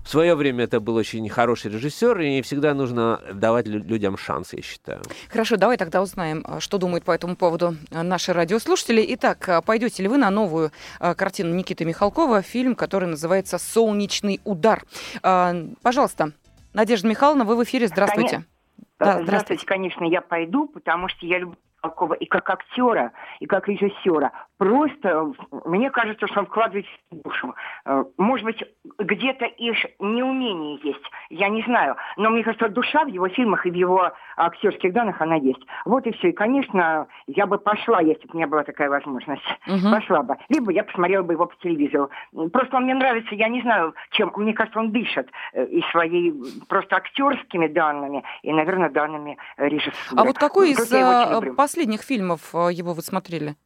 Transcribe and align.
в 0.05 0.09
свое 0.09 0.35
время 0.35 0.65
это 0.65 0.81
был 0.81 0.97
очень 0.97 1.27
хороший 1.31 1.71
режиссер, 1.73 2.21
и 2.21 2.43
всегда 2.43 2.75
нужно 2.75 3.21
давать 3.33 3.67
лю- 3.67 3.83
людям 3.83 4.17
шанс, 4.19 4.53
я 4.53 4.61
считаю. 4.63 5.01
Хорошо, 5.31 5.57
давай 5.57 5.77
тогда 5.79 6.03
узнаем, 6.03 6.45
что 6.61 6.77
думают 6.79 7.05
по 7.05 7.13
этому 7.13 7.37
поводу 7.37 7.77
наши 7.91 8.33
радиослушатели. 8.35 9.05
Итак, 9.15 9.65
пойдете 9.65 10.03
ли 10.03 10.09
вы 10.09 10.19
на 10.19 10.31
новую 10.31 10.73
картину 11.01 11.55
Никиты 11.55 11.87
Михалкова, 11.87 12.43
фильм, 12.43 12.75
который 12.75 13.09
называется 13.09 13.57
«Солнечный 13.59 14.41
удар». 14.45 14.85
Пожалуйста, 15.23 16.33
Надежда 16.75 17.09
Михайловна, 17.09 17.45
вы 17.45 17.57
в 17.57 17.63
эфире. 17.65 17.87
Здравствуйте. 17.87 18.45
Да, 18.99 19.05
здравствуйте. 19.05 19.25
здравствуйте. 19.25 19.67
конечно, 19.67 20.05
я 20.05 20.21
пойду, 20.21 20.67
потому 20.67 21.09
что 21.09 21.25
я 21.25 21.39
люблю 21.39 21.57
Михалкова 21.85 22.15
и 22.15 22.27
как 22.27 22.49
актера, 22.51 23.13
и 23.41 23.47
как 23.47 23.69
режиссера. 23.69 24.33
Просто 24.59 25.09
э, 25.09 25.59
мне 25.65 25.91
кажется, 25.91 26.27
что 26.27 26.41
он 26.41 26.47
вкладывает 26.47 26.87
душу. 27.11 27.55
Э, 27.85 28.05
Может 28.19 28.45
быть, 28.45 28.63
где-то 28.99 29.45
и 29.47 29.73
ш- 29.75 29.89
неумение 29.99 30.79
есть, 30.83 31.03
я 31.31 31.49
не 31.49 31.63
знаю. 31.63 31.97
Но 32.17 32.31
мне 32.31 32.43
кажется, 32.43 32.69
душа 32.69 33.05
в 33.05 33.09
его 33.09 33.29
фильмах 33.29 33.67
и 33.67 33.71
в 33.71 33.75
его 33.75 34.13
актерских 34.37 34.93
данных, 34.93 35.21
она 35.21 35.35
есть. 35.37 35.61
Вот 35.85 36.07
и 36.07 36.13
все. 36.13 36.29
И, 36.29 36.33
конечно, 36.33 37.07
я 37.27 37.47
бы 37.47 37.59
пошла, 37.59 38.01
если 38.01 38.27
бы 38.27 38.35
у 38.35 38.37
меня 38.37 38.47
была 38.47 38.63
такая 38.65 38.89
возможность. 38.89 39.43
Мгм. 39.67 39.91
Пошла 39.93 40.23
бы. 40.23 40.37
Либо 40.49 40.73
я 40.73 40.85
посмотрела 40.85 41.23
бы 41.23 41.35
его 41.35 41.47
по 41.47 41.57
телевизору. 41.57 42.11
Просто 42.53 42.77
он 42.77 42.85
мне 42.85 42.95
нравится, 42.95 43.35
я 43.35 43.49
не 43.49 43.61
знаю, 43.63 43.95
чем. 44.11 44.33
Мне 44.37 44.53
кажется, 44.55 44.79
он 44.79 44.93
дышит 44.93 45.31
э, 45.53 45.65
и 45.67 45.83
своей 45.91 46.33
просто 46.69 46.97
актерскими 46.97 47.67
данными, 47.67 48.23
и, 48.43 48.53
наверное, 48.53 48.89
данными 48.89 49.37
режиссуры. 49.57 50.21
А 50.21 50.25
вот 50.25 50.39
какой 50.39 50.71
из 50.71 50.77
Просто 50.77 50.97
я 51.75 51.85
последних 51.85 52.03
фильмов 52.03 52.55
а, 52.55 52.69
его 52.69 52.93
вы 52.95 53.03
смотрели? 53.03 53.57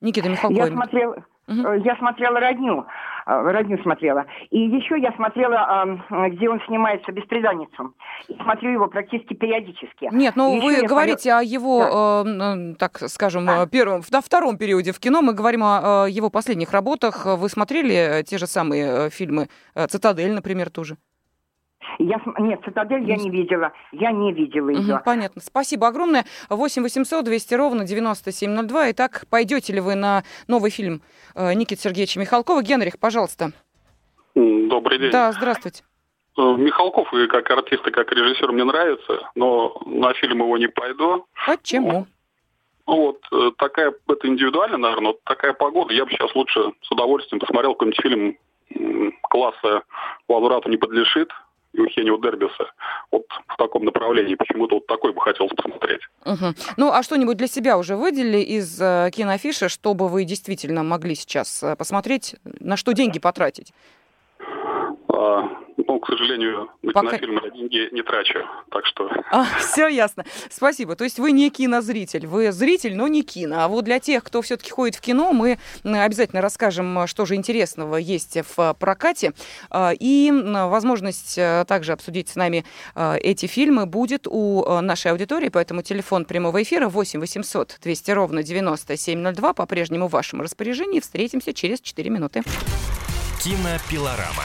Никита 0.00 0.26
Я 0.26 0.32
Михалкова. 0.32 0.66
смотрела, 0.66 1.16
Мгм. 1.46 1.66
э, 1.66 1.80
я 1.84 1.96
смотрела 1.96 2.40
«Родню». 2.40 2.84
э, 3.26 3.50
«Родню» 3.52 3.78
смотрела. 3.82 4.24
И 4.50 4.58
еще 4.58 4.98
я 5.00 5.12
смотрела, 5.12 5.86
э, 6.10 6.28
где 6.30 6.48
он 6.48 6.60
снимается 6.66 7.12
«Беспреданницу». 7.12 7.94
И 8.28 8.34
смотрю 8.34 8.72
его 8.72 8.88
практически 8.88 9.34
периодически. 9.34 10.08
Нет, 10.12 10.34
ну 10.36 10.60
вы 10.60 10.72
я 10.72 10.82
говорите 10.88 11.32
о 11.32 11.40
его, 11.42 12.22
э, 12.24 12.28
м, 12.28 12.74
так 12.76 12.98
скажем, 13.08 13.48
А. 13.48 13.64
э, 13.64 13.68
первом, 13.68 14.02
на 14.10 14.20
втором 14.20 14.56
периоде 14.58 14.92
в 14.92 14.98
кино. 14.98 15.22
Мы 15.22 15.34
говорим 15.34 15.62
о 15.62 16.06
э, 16.06 16.10
его 16.10 16.30
последних 16.30 16.72
работах. 16.72 17.26
Вы 17.26 17.48
смотрели 17.48 17.94
э, 17.94 18.22
те 18.24 18.38
же 18.38 18.46
самые 18.46 19.06
э, 19.06 19.10
фильмы 19.10 19.48
э, 19.74 19.86
«Цитадель», 19.86 20.32
например, 20.32 20.70
тоже? 20.70 20.96
Я, 21.98 22.20
нет, 22.38 22.60
«Цитадель» 22.64 23.04
я 23.08 23.16
не 23.16 23.30
видела. 23.30 23.72
Я 23.92 24.12
не 24.12 24.32
видела 24.32 24.70
ее. 24.70 25.00
понятно. 25.04 25.40
Спасибо 25.40 25.88
огромное. 25.88 26.24
8 26.48 26.82
800 26.82 27.24
200 27.24 27.54
ровно 27.54 27.84
9702. 27.84 28.90
Итак, 28.92 29.24
пойдете 29.30 29.72
ли 29.72 29.80
вы 29.80 29.94
на 29.94 30.22
новый 30.48 30.70
фильм 30.70 31.02
э, 31.34 31.52
Никиты 31.54 31.82
Сергеевича 31.82 32.20
Михалкова? 32.20 32.62
Генрих, 32.62 32.98
пожалуйста. 32.98 33.52
Добрый 34.34 34.98
день. 34.98 35.10
Да, 35.10 35.32
здравствуйте. 35.32 35.84
Э, 36.38 36.42
Михалков 36.56 37.12
и 37.12 37.26
как 37.26 37.50
артист, 37.50 37.86
и 37.86 37.90
как 37.90 38.10
режиссер 38.12 38.50
мне 38.52 38.64
нравится, 38.64 39.28
но 39.34 39.80
на 39.86 40.12
фильм 40.14 40.38
его 40.38 40.56
не 40.56 40.68
пойду. 40.68 41.26
Почему? 41.46 42.06
Ну 42.86 42.96
Вот, 42.96 43.20
э, 43.32 43.50
такая, 43.58 43.92
это 44.08 44.28
индивидуально, 44.28 44.78
наверное, 44.78 45.08
вот 45.08 45.22
такая 45.24 45.52
погода. 45.52 45.92
Я 45.92 46.04
бы 46.04 46.10
сейчас 46.10 46.34
лучше 46.34 46.72
с 46.80 46.90
удовольствием 46.90 47.40
посмотрел 47.40 47.74
какой-нибудь 47.74 48.00
фильм 48.02 48.38
класса 49.22 49.82
«Возврату 50.28 50.68
не 50.68 50.76
подлежит» 50.76 51.30
Евгения 51.72 52.16
Дербиса. 52.20 52.70
Вот 53.10 53.24
в 53.48 53.56
таком 53.56 53.84
направлении. 53.84 54.34
Почему-то 54.34 54.76
вот 54.76 54.86
такой 54.86 55.12
бы 55.12 55.20
хотелось 55.20 55.52
посмотреть. 55.52 56.00
Мгм. 56.24 56.54
Ну, 56.76 56.92
а 56.92 57.02
что-нибудь 57.02 57.36
для 57.36 57.46
себя 57.46 57.78
уже 57.78 57.96
выделили 57.96 58.38
из 58.38 58.80
э, 58.80 59.10
киноафиши, 59.12 59.68
чтобы 59.68 60.08
вы 60.08 60.24
действительно 60.24 60.82
могли 60.82 61.14
сейчас 61.14 61.62
э, 61.62 61.76
посмотреть, 61.76 62.36
на 62.44 62.76
что 62.76 62.92
деньги 62.92 63.18
потратить? 63.18 63.72
А, 65.22 65.48
ну, 65.76 66.00
к 66.00 66.06
сожалению, 66.08 66.68
на 66.82 66.92
Пока- 66.92 67.10
кинофильмы 67.18 67.40
я 67.44 67.50
деньги 67.50 67.88
не 67.92 68.02
трачу. 68.02 68.40
Так 68.70 68.84
что 68.86 69.08
все 69.60 69.86
ясно. 69.86 70.24
Спасибо. 70.50 70.96
То 70.96 71.04
есть 71.04 71.18
вы 71.20 71.30
не 71.30 71.48
кинозритель, 71.50 72.26
вы 72.26 72.50
зритель, 72.50 72.96
но 72.96 73.06
не 73.06 73.22
кино. 73.22 73.60
А 73.60 73.68
вот 73.68 73.84
для 73.84 74.00
тех, 74.00 74.24
кто 74.24 74.42
все-таки 74.42 74.70
ходит 74.70 74.96
в 74.96 75.00
кино, 75.00 75.32
мы 75.32 75.58
обязательно 75.84 76.42
расскажем, 76.42 76.98
э, 76.98 77.06
что 77.06 77.24
же 77.24 77.36
интересного 77.36 77.96
есть 77.96 78.36
в 78.36 78.60
э, 78.60 78.74
прокате. 78.74 79.32
А, 79.70 79.92
И 79.98 80.32
возможность 80.32 81.38
э, 81.38 81.64
также 81.68 81.92
обсудить 81.92 82.28
с 82.28 82.36
нами 82.36 82.64
эти 82.94 83.46
фильмы 83.46 83.86
будет 83.86 84.26
у 84.26 84.80
нашей 84.80 85.12
аудитории, 85.12 85.48
поэтому 85.48 85.82
телефон 85.82 86.24
прямого 86.24 86.62
эфира 86.62 86.88
8 86.88 87.20
800 87.20 87.78
200 87.82 88.10
ровно 88.10 88.42
9702 88.42 89.52
по-прежнему 89.52 90.08
в 90.08 90.10
вашем 90.12 90.40
распоряжении. 90.42 91.00
Встретимся 91.00 91.52
через 91.52 91.80
4 91.80 92.10
минуты. 92.10 92.42
Кинопилорама. 93.42 94.44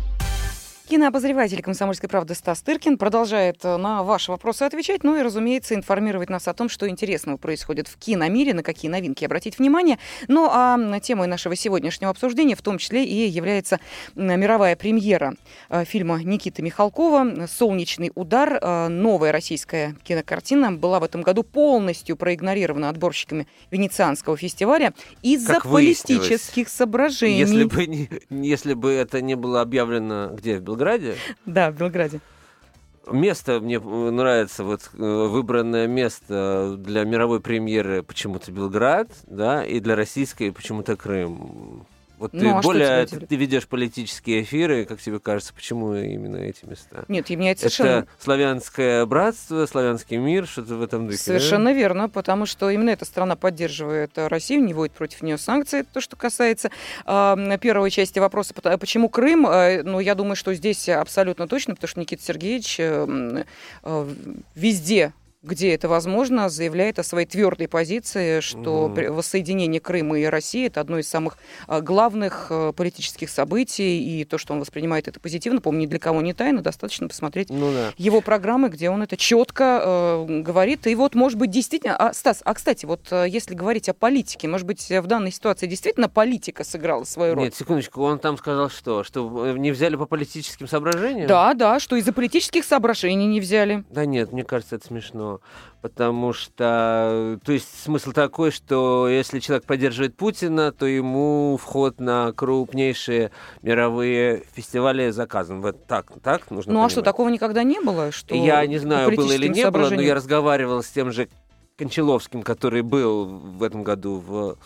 Кинообозреватель 0.91 1.61
«Комсомольской 1.61 2.09
правды» 2.09 2.35
Стас 2.35 2.61
Тыркин 2.63 2.97
продолжает 2.97 3.63
э, 3.63 3.77
на 3.77 4.03
ваши 4.03 4.29
вопросы 4.29 4.63
отвечать, 4.63 5.05
ну 5.05 5.17
и, 5.17 5.21
разумеется, 5.21 5.73
информировать 5.73 6.29
нас 6.29 6.49
о 6.49 6.53
том, 6.53 6.67
что 6.67 6.89
интересного 6.89 7.37
происходит 7.37 7.87
в 7.87 7.95
киномире, 7.95 8.53
на 8.53 8.61
какие 8.61 8.91
новинки 8.91 9.23
обратить 9.23 9.57
внимание. 9.57 9.99
Ну 10.27 10.49
а 10.51 10.77
темой 10.99 11.27
нашего 11.27 11.55
сегодняшнего 11.55 12.11
обсуждения 12.11 12.57
в 12.57 12.61
том 12.61 12.77
числе 12.77 13.05
и 13.05 13.25
является 13.25 13.79
мировая 14.15 14.75
премьера 14.75 15.35
э, 15.69 15.85
фильма 15.85 16.21
Никиты 16.21 16.61
Михалкова 16.61 17.47
«Солнечный 17.47 18.11
удар». 18.13 18.59
Э, 18.61 18.89
Новая 18.89 19.31
российская 19.31 19.95
кинокартина 20.03 20.73
была 20.73 20.99
в 20.99 21.05
этом 21.05 21.21
году 21.21 21.43
полностью 21.43 22.17
проигнорирована 22.17 22.89
отборщиками 22.89 23.47
Венецианского 23.69 24.35
фестиваля 24.35 24.93
из-за 25.21 25.61
политических 25.61 26.67
соображений. 26.67 27.39
Если 27.39 27.63
бы, 27.63 27.87
не- 27.87 28.09
если 28.29 28.73
бы 28.73 28.91
это 28.91 29.21
не 29.21 29.35
было 29.35 29.61
объявлено 29.61 30.31
где, 30.33 30.59
в 30.59 30.80
Белграде, 30.81 31.15
Да, 31.45 31.71
в 31.71 31.75
Белграде. 31.77 32.19
Место 33.11 33.59
мне 33.59 33.75
э, 33.75 33.79
нравится, 33.79 34.63
вот 34.63 34.89
э, 34.93 34.97
выбранное 34.97 35.87
место 35.87 36.75
для 36.77 37.03
мировой 37.03 37.39
премьеры 37.39 38.03
почему-то 38.03 38.51
Белград, 38.51 39.11
да, 39.27 39.63
и 39.63 39.79
для 39.79 39.95
российской 39.95 40.51
почему-то 40.51 40.95
Крым. 40.95 41.85
Вот 42.21 42.33
ты 42.33 42.37
Ну, 42.37 42.49
а 42.57 42.61
что 42.61 42.73
тебя 42.73 42.79
более 42.87 43.03
удивляет? 43.03 43.29
ты 43.29 43.35
ведешь 43.35 43.67
политические 43.67 44.43
эфиры, 44.43 44.85
как 44.85 45.01
тебе 45.01 45.19
кажется, 45.19 45.55
почему 45.55 45.95
именно 45.95 46.37
эти 46.37 46.63
места? 46.65 47.03
Нет, 47.07 47.31
и 47.31 47.35
меня 47.35 47.51
это 47.53 47.61
совершенно... 47.61 47.87
Это 48.01 48.07
славянское 48.19 49.05
братство, 49.07 49.65
славянский 49.65 50.17
мир, 50.17 50.45
что-то 50.45 50.75
в 50.75 50.83
этом 50.83 51.07
духе. 51.07 51.17
да? 51.17 51.23
Совершенно 51.23 51.73
верно, 51.73 52.09
потому 52.09 52.45
что 52.45 52.69
именно 52.69 52.91
эта 52.91 53.05
страна 53.05 53.35
поддерживает 53.35 54.15
э, 54.19 54.27
Россию, 54.27 54.63
не 54.63 54.75
вводит 54.75 54.93
против 54.93 55.23
нее 55.23 55.39
санкции. 55.39 55.79
Это 55.79 55.89
то, 55.93 55.99
что 56.01 56.15
касается 56.15 56.69
э, 57.07 57.57
первой 57.59 57.89
части 57.89 58.19
вопроса, 58.19 58.53
пото- 58.53 58.77
почему 58.77 59.09
Крым. 59.09 59.47
Э, 59.47 59.81
ну, 59.81 59.99
я 59.99 60.13
думаю, 60.13 60.35
что 60.35 60.53
здесь 60.53 60.87
абсолютно 60.89 61.47
точно, 61.47 61.73
потому 61.73 61.87
что 61.89 61.99
Никита 61.99 62.21
Сергеевич 62.21 62.79
э, 62.79 62.83
м, 63.03 63.43
э, 63.83 64.07
везде 64.53 65.13
где 65.43 65.73
это 65.73 65.89
возможно, 65.89 66.49
заявляет 66.49 66.99
о 66.99 67.03
своей 67.03 67.25
твердой 67.25 67.67
позиции, 67.67 68.41
что 68.41 68.87
Мгм. 68.89 69.13
воссоединение 69.13 69.81
Крыма 69.81 70.19
и 70.19 70.25
России 70.25 70.67
это 70.67 70.81
одно 70.81 70.99
из 70.99 71.09
самых 71.09 71.37
а, 71.67 71.81
главных 71.81 72.47
а, 72.51 72.71
политических 72.73 73.27
событий, 73.29 74.21
и 74.21 74.23
то, 74.23 74.37
что 74.37 74.53
он 74.53 74.59
воспринимает 74.59 75.07
это 75.07 75.19
позитивно, 75.19 75.59
помню, 75.59 75.81
ни 75.81 75.85
для 75.87 75.97
кого 75.97 76.21
не 76.21 76.33
тайна, 76.33 76.61
достаточно 76.61 77.07
посмотреть 77.07 77.49
Ну 77.49 77.73
да. 77.73 77.91
его 77.97 78.21
программы, 78.21 78.69
где 78.69 78.91
он 78.91 79.01
это 79.01 79.17
четко 79.17 79.81
э, 79.83 80.41
говорит. 80.41 80.85
И 80.85 80.93
вот, 80.93 81.15
может 81.15 81.39
быть, 81.39 81.49
действительно... 81.49 81.95
А, 81.95 82.13
Стас, 82.13 82.41
а, 82.45 82.53
кстати, 82.53 82.85
вот 82.85 83.11
если 83.11 83.55
говорить 83.55 83.89
о 83.89 83.93
политике, 83.95 84.47
может 84.47 84.67
быть, 84.67 84.89
в 84.89 85.07
данной 85.07 85.31
ситуации 85.31 85.65
действительно 85.65 86.07
политика 86.07 86.63
сыграла 86.63 87.03
свою 87.03 87.33
роль? 87.33 87.45
Нет, 87.45 87.55
секундочку, 87.55 88.03
он 88.03 88.19
там 88.19 88.37
сказал 88.37 88.69
что? 88.69 89.03
Что 89.03 89.53
не 89.57 89.71
взяли 89.71 89.95
по 89.95 90.05
политическим 90.05 90.67
соображениям? 90.67 91.27
Да, 91.27 91.53
да, 91.55 91.79
что 91.79 91.95
из-за 91.95 92.13
политических 92.13 92.63
соображений 92.63 93.25
не 93.25 93.39
взяли. 93.39 93.83
Да 93.89 94.05
нет, 94.05 94.31
мне 94.31 94.43
кажется, 94.43 94.75
это 94.75 94.85
смешно. 94.85 95.30
Потому 95.81 96.33
что, 96.33 97.39
то 97.43 97.51
есть 97.51 97.83
смысл 97.83 98.11
такой, 98.11 98.51
что 98.51 99.07
если 99.07 99.39
человек 99.39 99.65
поддерживает 99.65 100.15
Путина, 100.15 100.71
то 100.71 100.85
ему 100.85 101.57
вход 101.61 101.99
на 101.99 102.33
крупнейшие 102.33 103.31
мировые 103.61 104.43
фестивали 104.53 105.09
заказан. 105.09 105.61
Вот 105.61 105.87
так, 105.87 106.07
так 106.21 106.51
нужно 106.51 106.73
Ну 106.73 106.79
а 106.79 106.81
понимать. 106.81 106.91
что, 106.91 107.01
такого 107.01 107.29
никогда 107.29 107.63
не 107.63 107.79
было? 107.79 108.11
Что 108.11 108.35
Я 108.35 108.65
не 108.67 108.77
знаю, 108.77 109.15
было 109.15 109.31
или 109.31 109.47
не 109.47 109.69
было, 109.71 109.89
но 109.89 110.01
я 110.01 110.13
разговаривал 110.13 110.83
с 110.83 110.87
тем 110.87 111.11
же 111.11 111.29
Кончаловским, 111.77 112.43
который 112.43 112.83
был 112.83 113.25
в 113.25 113.63
этом 113.63 113.83
году 113.83 114.17
в 114.17 114.57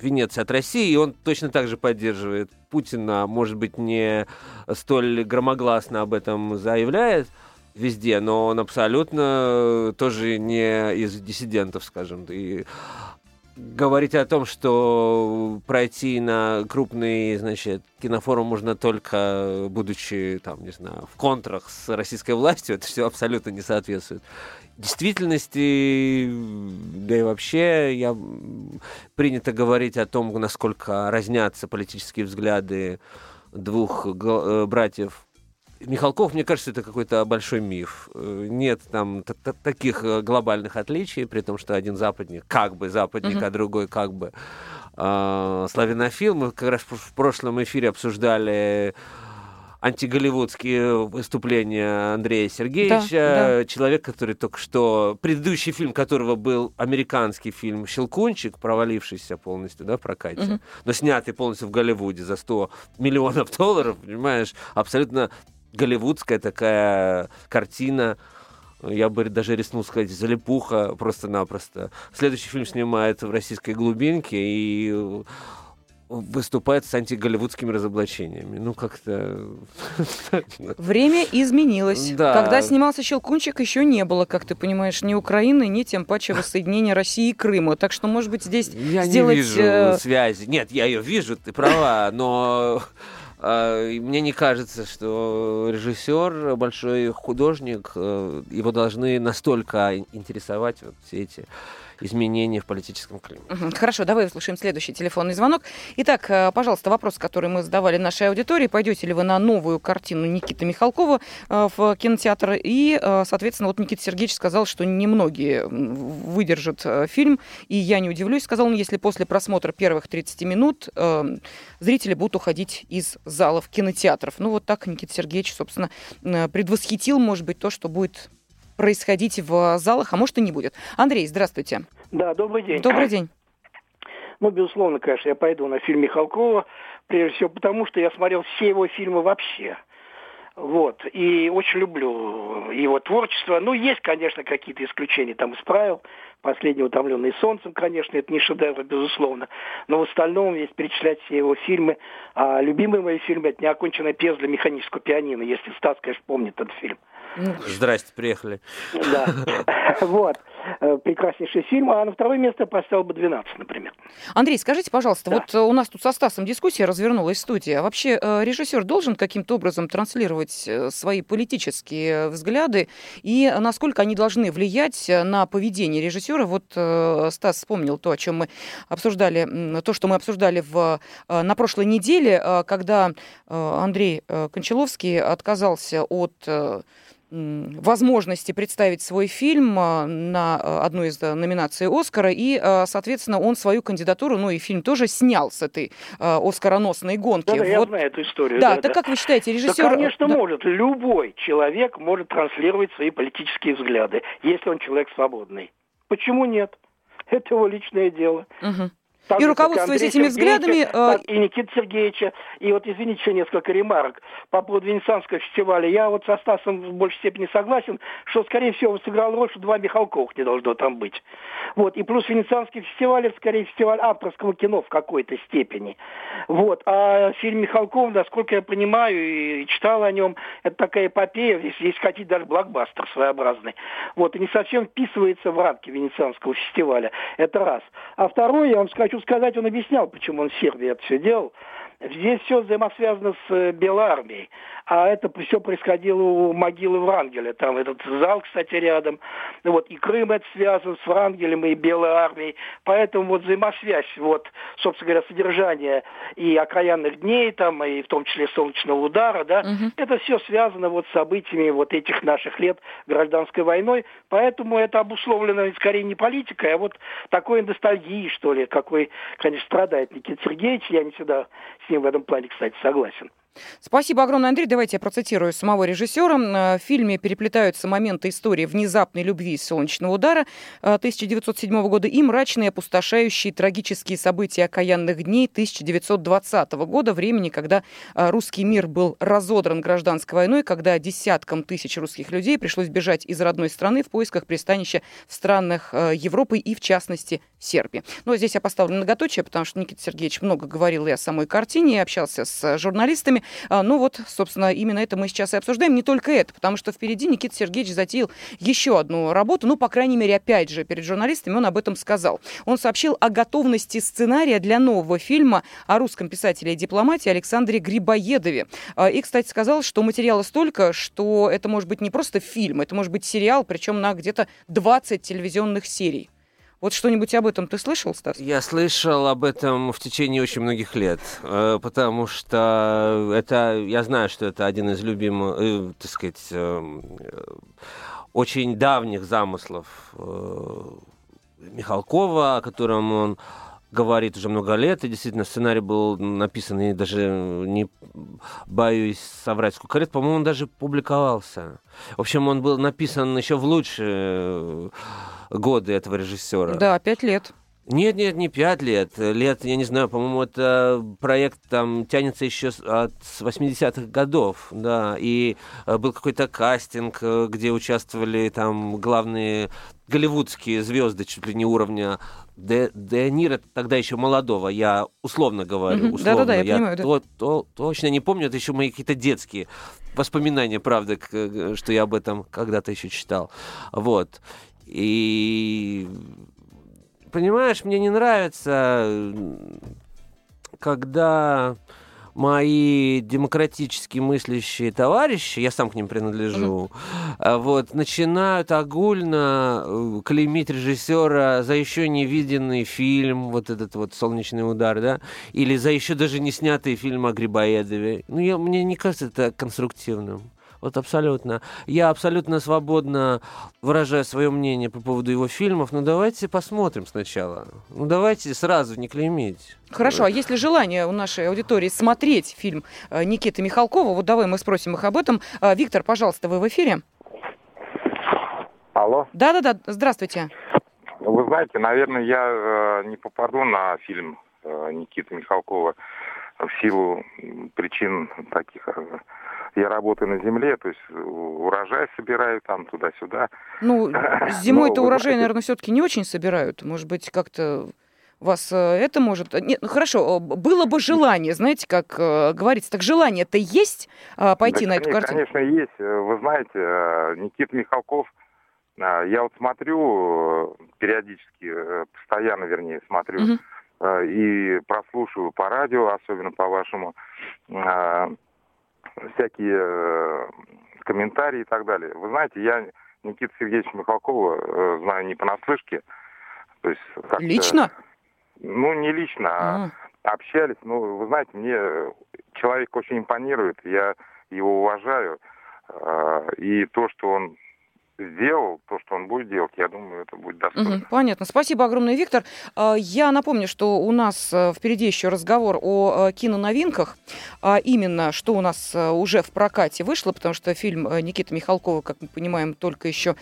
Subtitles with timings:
[0.00, 4.26] Венеции от России, и он точно так же поддерживает Путина, может быть, не
[4.72, 7.28] столь громогласно об этом заявляет
[7.74, 12.26] везде, но он абсолютно тоже не из диссидентов, скажем.
[12.28, 12.64] И
[13.56, 21.08] говорить о том, что пройти на крупный, значит, кинофорум можно только будучи, там, не знаю,
[21.12, 24.22] в контрах с российской властью, это все абсолютно не соответствует
[24.78, 26.30] действительности,
[27.06, 28.16] да и вообще, я
[29.16, 33.00] принято говорить о том, насколько разнятся политические взгляды
[33.52, 35.26] двух э, братьев
[35.80, 38.08] Михалков, мне кажется, это какой-то большой миф.
[38.14, 42.76] Э, Нет там т- т- таких э, глобальных отличий, при том, что один западник, как
[42.76, 43.44] бы западник, Мгм.
[43.44, 44.32] а другой как бы
[44.96, 46.34] э, славянофил.
[46.34, 48.94] Мы как раз в прошлом эфире обсуждали
[49.80, 58.58] антиголливудские выступления Андрея Сергеевича, человек, который только что, предыдущий фильм которого был американский фильм «Щелкунчик»,
[58.58, 60.60] провалившийся полностью, да, в прокате, Мгм.
[60.84, 65.30] но снятый полностью в Голливуде за 100 миллионов долларов, понимаешь, абсолютно
[65.72, 68.16] голливудская такая картина,
[68.82, 71.90] я бы даже рискнул сказать, залипуха просто-напросто.
[72.12, 75.22] Следующий фильм снимает в российской глубинке и
[76.08, 78.58] выступает с антиголливудскими разоблачениями.
[78.58, 79.46] Ну, как-то...
[80.78, 82.12] Время изменилось.
[82.12, 82.32] Да.
[82.32, 86.94] Когда снимался «Щелкунчик», еще не было, как ты понимаешь, ни Украины, ни тем паче воссоединения
[86.94, 87.76] России и Крыма.
[87.76, 89.36] Так что, может быть, здесь Я сделать...
[89.36, 90.46] не вижу э, связи.
[90.46, 92.82] Нет, я ее вижу, ты права, но
[93.40, 101.44] мне не кажется, что режиссер, большой художник, э, его должны настолько интересовать вот все эти
[102.02, 103.76] изменения в политическом климате.
[103.76, 105.62] Хорошо, давай услышим следующий телефонный звонок.
[105.96, 108.66] Итак, э, пожалуйста, вопрос, который мы задавали нашей аудитории.
[108.66, 112.52] Пойдете ли вы на новую картину Никиты Михалкова э, в кинотеатр?
[112.62, 117.40] И, э, соответственно, вот Никита Сергеевич сказал, что немногие выдержат фильм.
[117.68, 120.88] И я не удивлюсь, сказал он, если после просмотра первых 30 минут
[121.80, 124.34] зрители будут уходить из залов кинотеатров.
[124.38, 125.90] Ну, вот так Никита Сергеевич, собственно,
[126.22, 128.30] предвосхитил, может быть, то, что будет
[128.78, 130.72] происходить в залах, а может и не будет.
[130.96, 131.80] Андрей, здравствуйте.
[132.10, 132.80] Да, добрый день.
[132.80, 133.28] Добрый день.
[134.40, 136.64] Ну, безусловно, конечно, я пойду на фильм Михалкова,
[137.08, 139.76] прежде всего потому, что я смотрел все его фильмы вообще.
[140.54, 141.04] Вот.
[141.12, 143.60] И очень люблю его творчество.
[143.60, 145.34] Ну, есть, конечно, какие-то исключения.
[145.34, 146.02] Там исправил.
[146.40, 149.48] Последний «Утомленный солнцем», конечно, это не шедевр, безусловно.
[149.88, 151.96] Но в остальном, если перечислять все его фильмы,
[152.34, 156.72] а любимые мои фильмы– это «Неоконченная пьеса для механического пианино», если Стас, конечно, помнит этот
[156.74, 156.98] фильм.
[157.66, 158.60] Здрасте, приехали.
[158.94, 159.26] Да.
[160.00, 160.36] Вот.
[160.80, 161.90] Э, Прекраснейший фильм.
[161.90, 163.92] А на второе место поставил бы «12», например.
[164.34, 165.36] Андрей, скажите, пожалуйста, Да.
[165.36, 167.72] вот э, у нас тут со Стасом дискуссия развернулась в студии.
[167.72, 172.88] А вообще э, режиссер должен каким-то образом транслировать свои политические взгляды
[173.22, 176.44] и насколько они должны влиять на поведение режиссера?
[176.44, 176.64] Вот
[177.32, 178.48] Стас вспомнил то, о чем мы
[178.88, 183.10] обсуждали, то, что мы обсуждали в, на прошлой неделе, когда
[183.48, 184.22] Андрей
[184.52, 186.32] Кончаловский отказался от
[187.30, 193.38] возможности представить свой фильм а, на а, одну из а, номинаций Оскара, и, а, соответственно,
[193.38, 197.46] он свою кандидатуру, ну и фильм тоже снял с этой оскароносной гонки.
[197.46, 198.60] Да, да, я Вот- знаю эту историю.
[198.60, 199.90] Да, так как вы считаете, Да, режиссер...
[199.90, 200.34] конечно, Да.
[200.36, 200.64] может.
[200.64, 205.72] Любой человек может транслировать свои политические взгляды, если он человек свободный.
[206.08, 206.76] Почему нет?
[207.30, 208.46] Это его личное дело.
[208.62, 208.90] Мгм.
[209.38, 212.32] И руководствуясь этими взглядами, э, и Никита Сергеевича.
[212.60, 215.88] И вот, извините, еще несколько ремарок по поводу Венецианского фестиваля.
[215.88, 219.78] Я вот со Стасом в большей степени согласен, что, скорее всего, сыграл роль, что два
[219.78, 221.22] Михалковых не должно там быть.
[221.76, 221.96] Вот.
[221.96, 225.96] И плюс Венецианский фестиваль, это скорее фестиваль авторского кино в какой-то степени.
[226.48, 226.82] Вот.
[226.86, 232.00] А фильм Михалков, насколько я понимаю и читал о нем, это такая эпопея, если, если
[232.00, 233.74] хотите, даже блокбастер своеобразный.
[234.16, 234.34] Вот.
[234.36, 237.10] И не совсем вписывается в рамки Венецианского фестиваля.
[237.36, 237.82] Это раз.
[238.16, 238.88] А второе, я вам
[239.18, 241.52] хочу сказать, он объяснял, почему он в Сербии это все делал.
[242.00, 244.48] Здесь все взаимосвязано с э, Белой армией.
[244.86, 247.52] А это все происходило у могилы Врангеля.
[247.54, 249.18] Там этот зал, кстати, рядом.
[249.64, 249.88] Вот.
[249.88, 252.54] И Крым это связан с Врангелем и Белой армией.
[252.84, 256.04] Поэтому вот взаимосвязь, вот, собственно говоря, содержание
[256.36, 259.90] и окаянных дней, там, и в том числе солнечного удара, да, угу.
[259.96, 264.04] это все связано вот с событиями вот этих наших лет гражданской войной.
[264.28, 266.94] Поэтому это обусловлено скорее не политикой, а вот
[267.30, 270.84] такой ностальгией, что ли, какой, конечно, страдает Никита Сергеевич.
[270.90, 271.48] Я не всегда
[271.88, 273.30] с ним в этом плане, кстати, согласен.
[273.80, 274.66] Спасибо огромное, Андрей.
[274.66, 276.36] Давайте я процитирую самого режиссера.
[276.38, 280.46] Э, в фильме переплетаются моменты истории внезапной любви и солнечного удара
[280.82, 287.82] 1907 э, года и мрачные, опустошающие трагические события окаянных дней 1920 года, времени, когда
[288.14, 293.40] э, русский мир был разодран гражданской войной, когда десяткам тысяч русских людей пришлось бежать из
[293.40, 298.02] родной страны в поисках пристанища в странах Европы и, в частности, Сербии.
[298.24, 301.96] Но здесь я поставлю многоточие, потому что Никита Сергеевич много говорил и о самой картине,
[301.96, 303.42] и общался с журналистами.
[303.68, 305.94] А, ну вот, собственно, именно это мы сейчас и обсуждаем.
[305.94, 309.66] Не только это, потому что впереди Никита Сергеевич затеял еще одну работу.
[309.66, 312.40] Ну, по крайней мере, опять же, перед журналистами он об этом сказал.
[312.64, 318.66] Он сообщил о готовности сценария для нового фильма о русском писателе и дипломате Александре Грибоедове.
[318.96, 322.94] А, и, кстати, сказал, что материала столько, что это может быть не просто фильм, это
[322.94, 326.30] может быть сериал, причем на где-то 20 телевизионных серий.
[326.80, 328.38] Вот что-нибудь об этом ты слышал, Стас?
[328.38, 334.28] Я слышал об этом в течение очень многих лет, э, потому что это, я знаю,
[334.28, 337.00] что это один из любимых, э, так сказать, э,
[338.32, 339.86] очень давних замыслов
[341.58, 343.38] Михалкова, о котором он
[343.90, 347.28] говорит уже много лет, и действительно сценарий был написан, и даже
[347.66, 347.88] не
[348.66, 351.80] боюсь соврать, сколько лет, по-моему, он даже публиковался.
[352.16, 354.90] В общем, он был написан еще в лучшие
[355.50, 356.74] годы этого режиссера.
[356.74, 357.52] Да, пять лет.
[357.90, 359.16] Нет, нет, не пять лет.
[359.16, 365.56] Лет, я не знаю, по-моему, это проект там тянется еще от 80-х годов, да, и
[365.86, 369.70] э, был какой-то кастинг, э, где участвовали там главные
[370.06, 372.18] голливудские звезды чуть ли не уровня
[372.58, 376.44] Де, Де Нира, тогда еще молодого, я условно говорю, условно.
[376.44, 376.96] Да-да-да, я, я понимаю.
[376.96, 379.68] То, то, точно не помню, это еще мои какие-то детские
[380.16, 381.16] воспоминания, правда,
[381.76, 383.52] что я об этом когда-то еще читал.
[383.92, 384.40] Вот.
[384.86, 386.08] И
[387.30, 389.32] понимаешь, мне не нравится,
[390.80, 391.76] когда
[392.38, 396.88] мои демократически мыслящие товарищи, я сам к ним принадлежу,
[397.38, 397.58] mm-hmm.
[397.58, 404.62] вот, начинают огульно э, клеймить режиссера за еще не виденный фильм, вот этот вот «Солнечный
[404.62, 405.20] удар», да,
[405.52, 408.24] или за еще даже не снятый фильм о Грибоедове.
[408.28, 410.42] Ну, я, мне не кажется это конструктивным.
[410.80, 411.60] Вот абсолютно.
[411.86, 413.40] Я абсолютно свободно
[413.82, 417.68] выражаю свое мнение по поводу его фильмов, но давайте посмотрим сначала.
[417.90, 419.76] Ну давайте сразу не клеймить.
[419.90, 424.14] Хорошо, а есть ли желание у нашей аудитории смотреть фильм э, Никиты Михалкова?
[424.14, 425.40] Вот давай мы спросим их об этом.
[425.60, 426.98] Э, Виктор, пожалуйста, вы в эфире?
[428.92, 429.26] Алло.
[429.32, 430.48] Да-да-да, здравствуйте.
[431.20, 435.94] Вы знаете, наверное, я э, не попаду на фильм Никиты Михалкова
[436.58, 437.24] в силу
[437.74, 438.86] причин таких
[439.76, 443.48] я работаю на земле, то есть урожай собираю там туда-сюда.
[443.80, 444.10] Ну,
[444.62, 446.82] зимой-то урожай, наверное, все-таки не очень собирают.
[446.82, 447.88] Может быть, как-то
[448.40, 449.52] вас э, это может...
[449.54, 454.84] Нет, ну хорошо, было бы желание, знаете, как э, говорится, так желание-то есть а, пойти
[454.84, 455.46] да, на эту картину?
[455.46, 455.98] Конечно, есть.
[455.98, 458.32] Вы знаете, Никита Михалков,
[458.96, 461.72] я вот смотрю периодически,
[462.12, 464.08] постоянно, вернее, смотрю, угу.
[464.24, 467.14] и прослушиваю по радио, особенно по вашему
[469.34, 470.48] всякие э,
[471.00, 472.12] комментарии и так далее.
[472.14, 472.86] Вы знаете, я
[473.22, 476.02] Никита Сергеевича Михалкова э, знаю не понаслышке.
[476.82, 477.00] То есть
[477.38, 477.90] лично?
[478.60, 479.90] Ну, не лично, а,
[480.24, 480.76] а общались.
[480.82, 482.12] Ну, вы знаете, мне
[482.54, 484.14] человек очень импонирует, я
[484.50, 485.38] его уважаю.
[485.88, 487.56] Э, и то, что он
[488.18, 490.96] сделал, то, что он будет делать, я думаю, это будет достойно.
[490.96, 491.46] Угу, понятно.
[491.46, 492.42] Спасибо огромное, Виктор.
[492.74, 497.16] А, я напомню, что у нас э, впереди еще разговор о э, киноновинках,
[497.62, 502.00] а именно, что у нас э, уже в прокате вышло, потому что фильм Никиты Михалкова,
[502.00, 503.36] как мы понимаем, только еще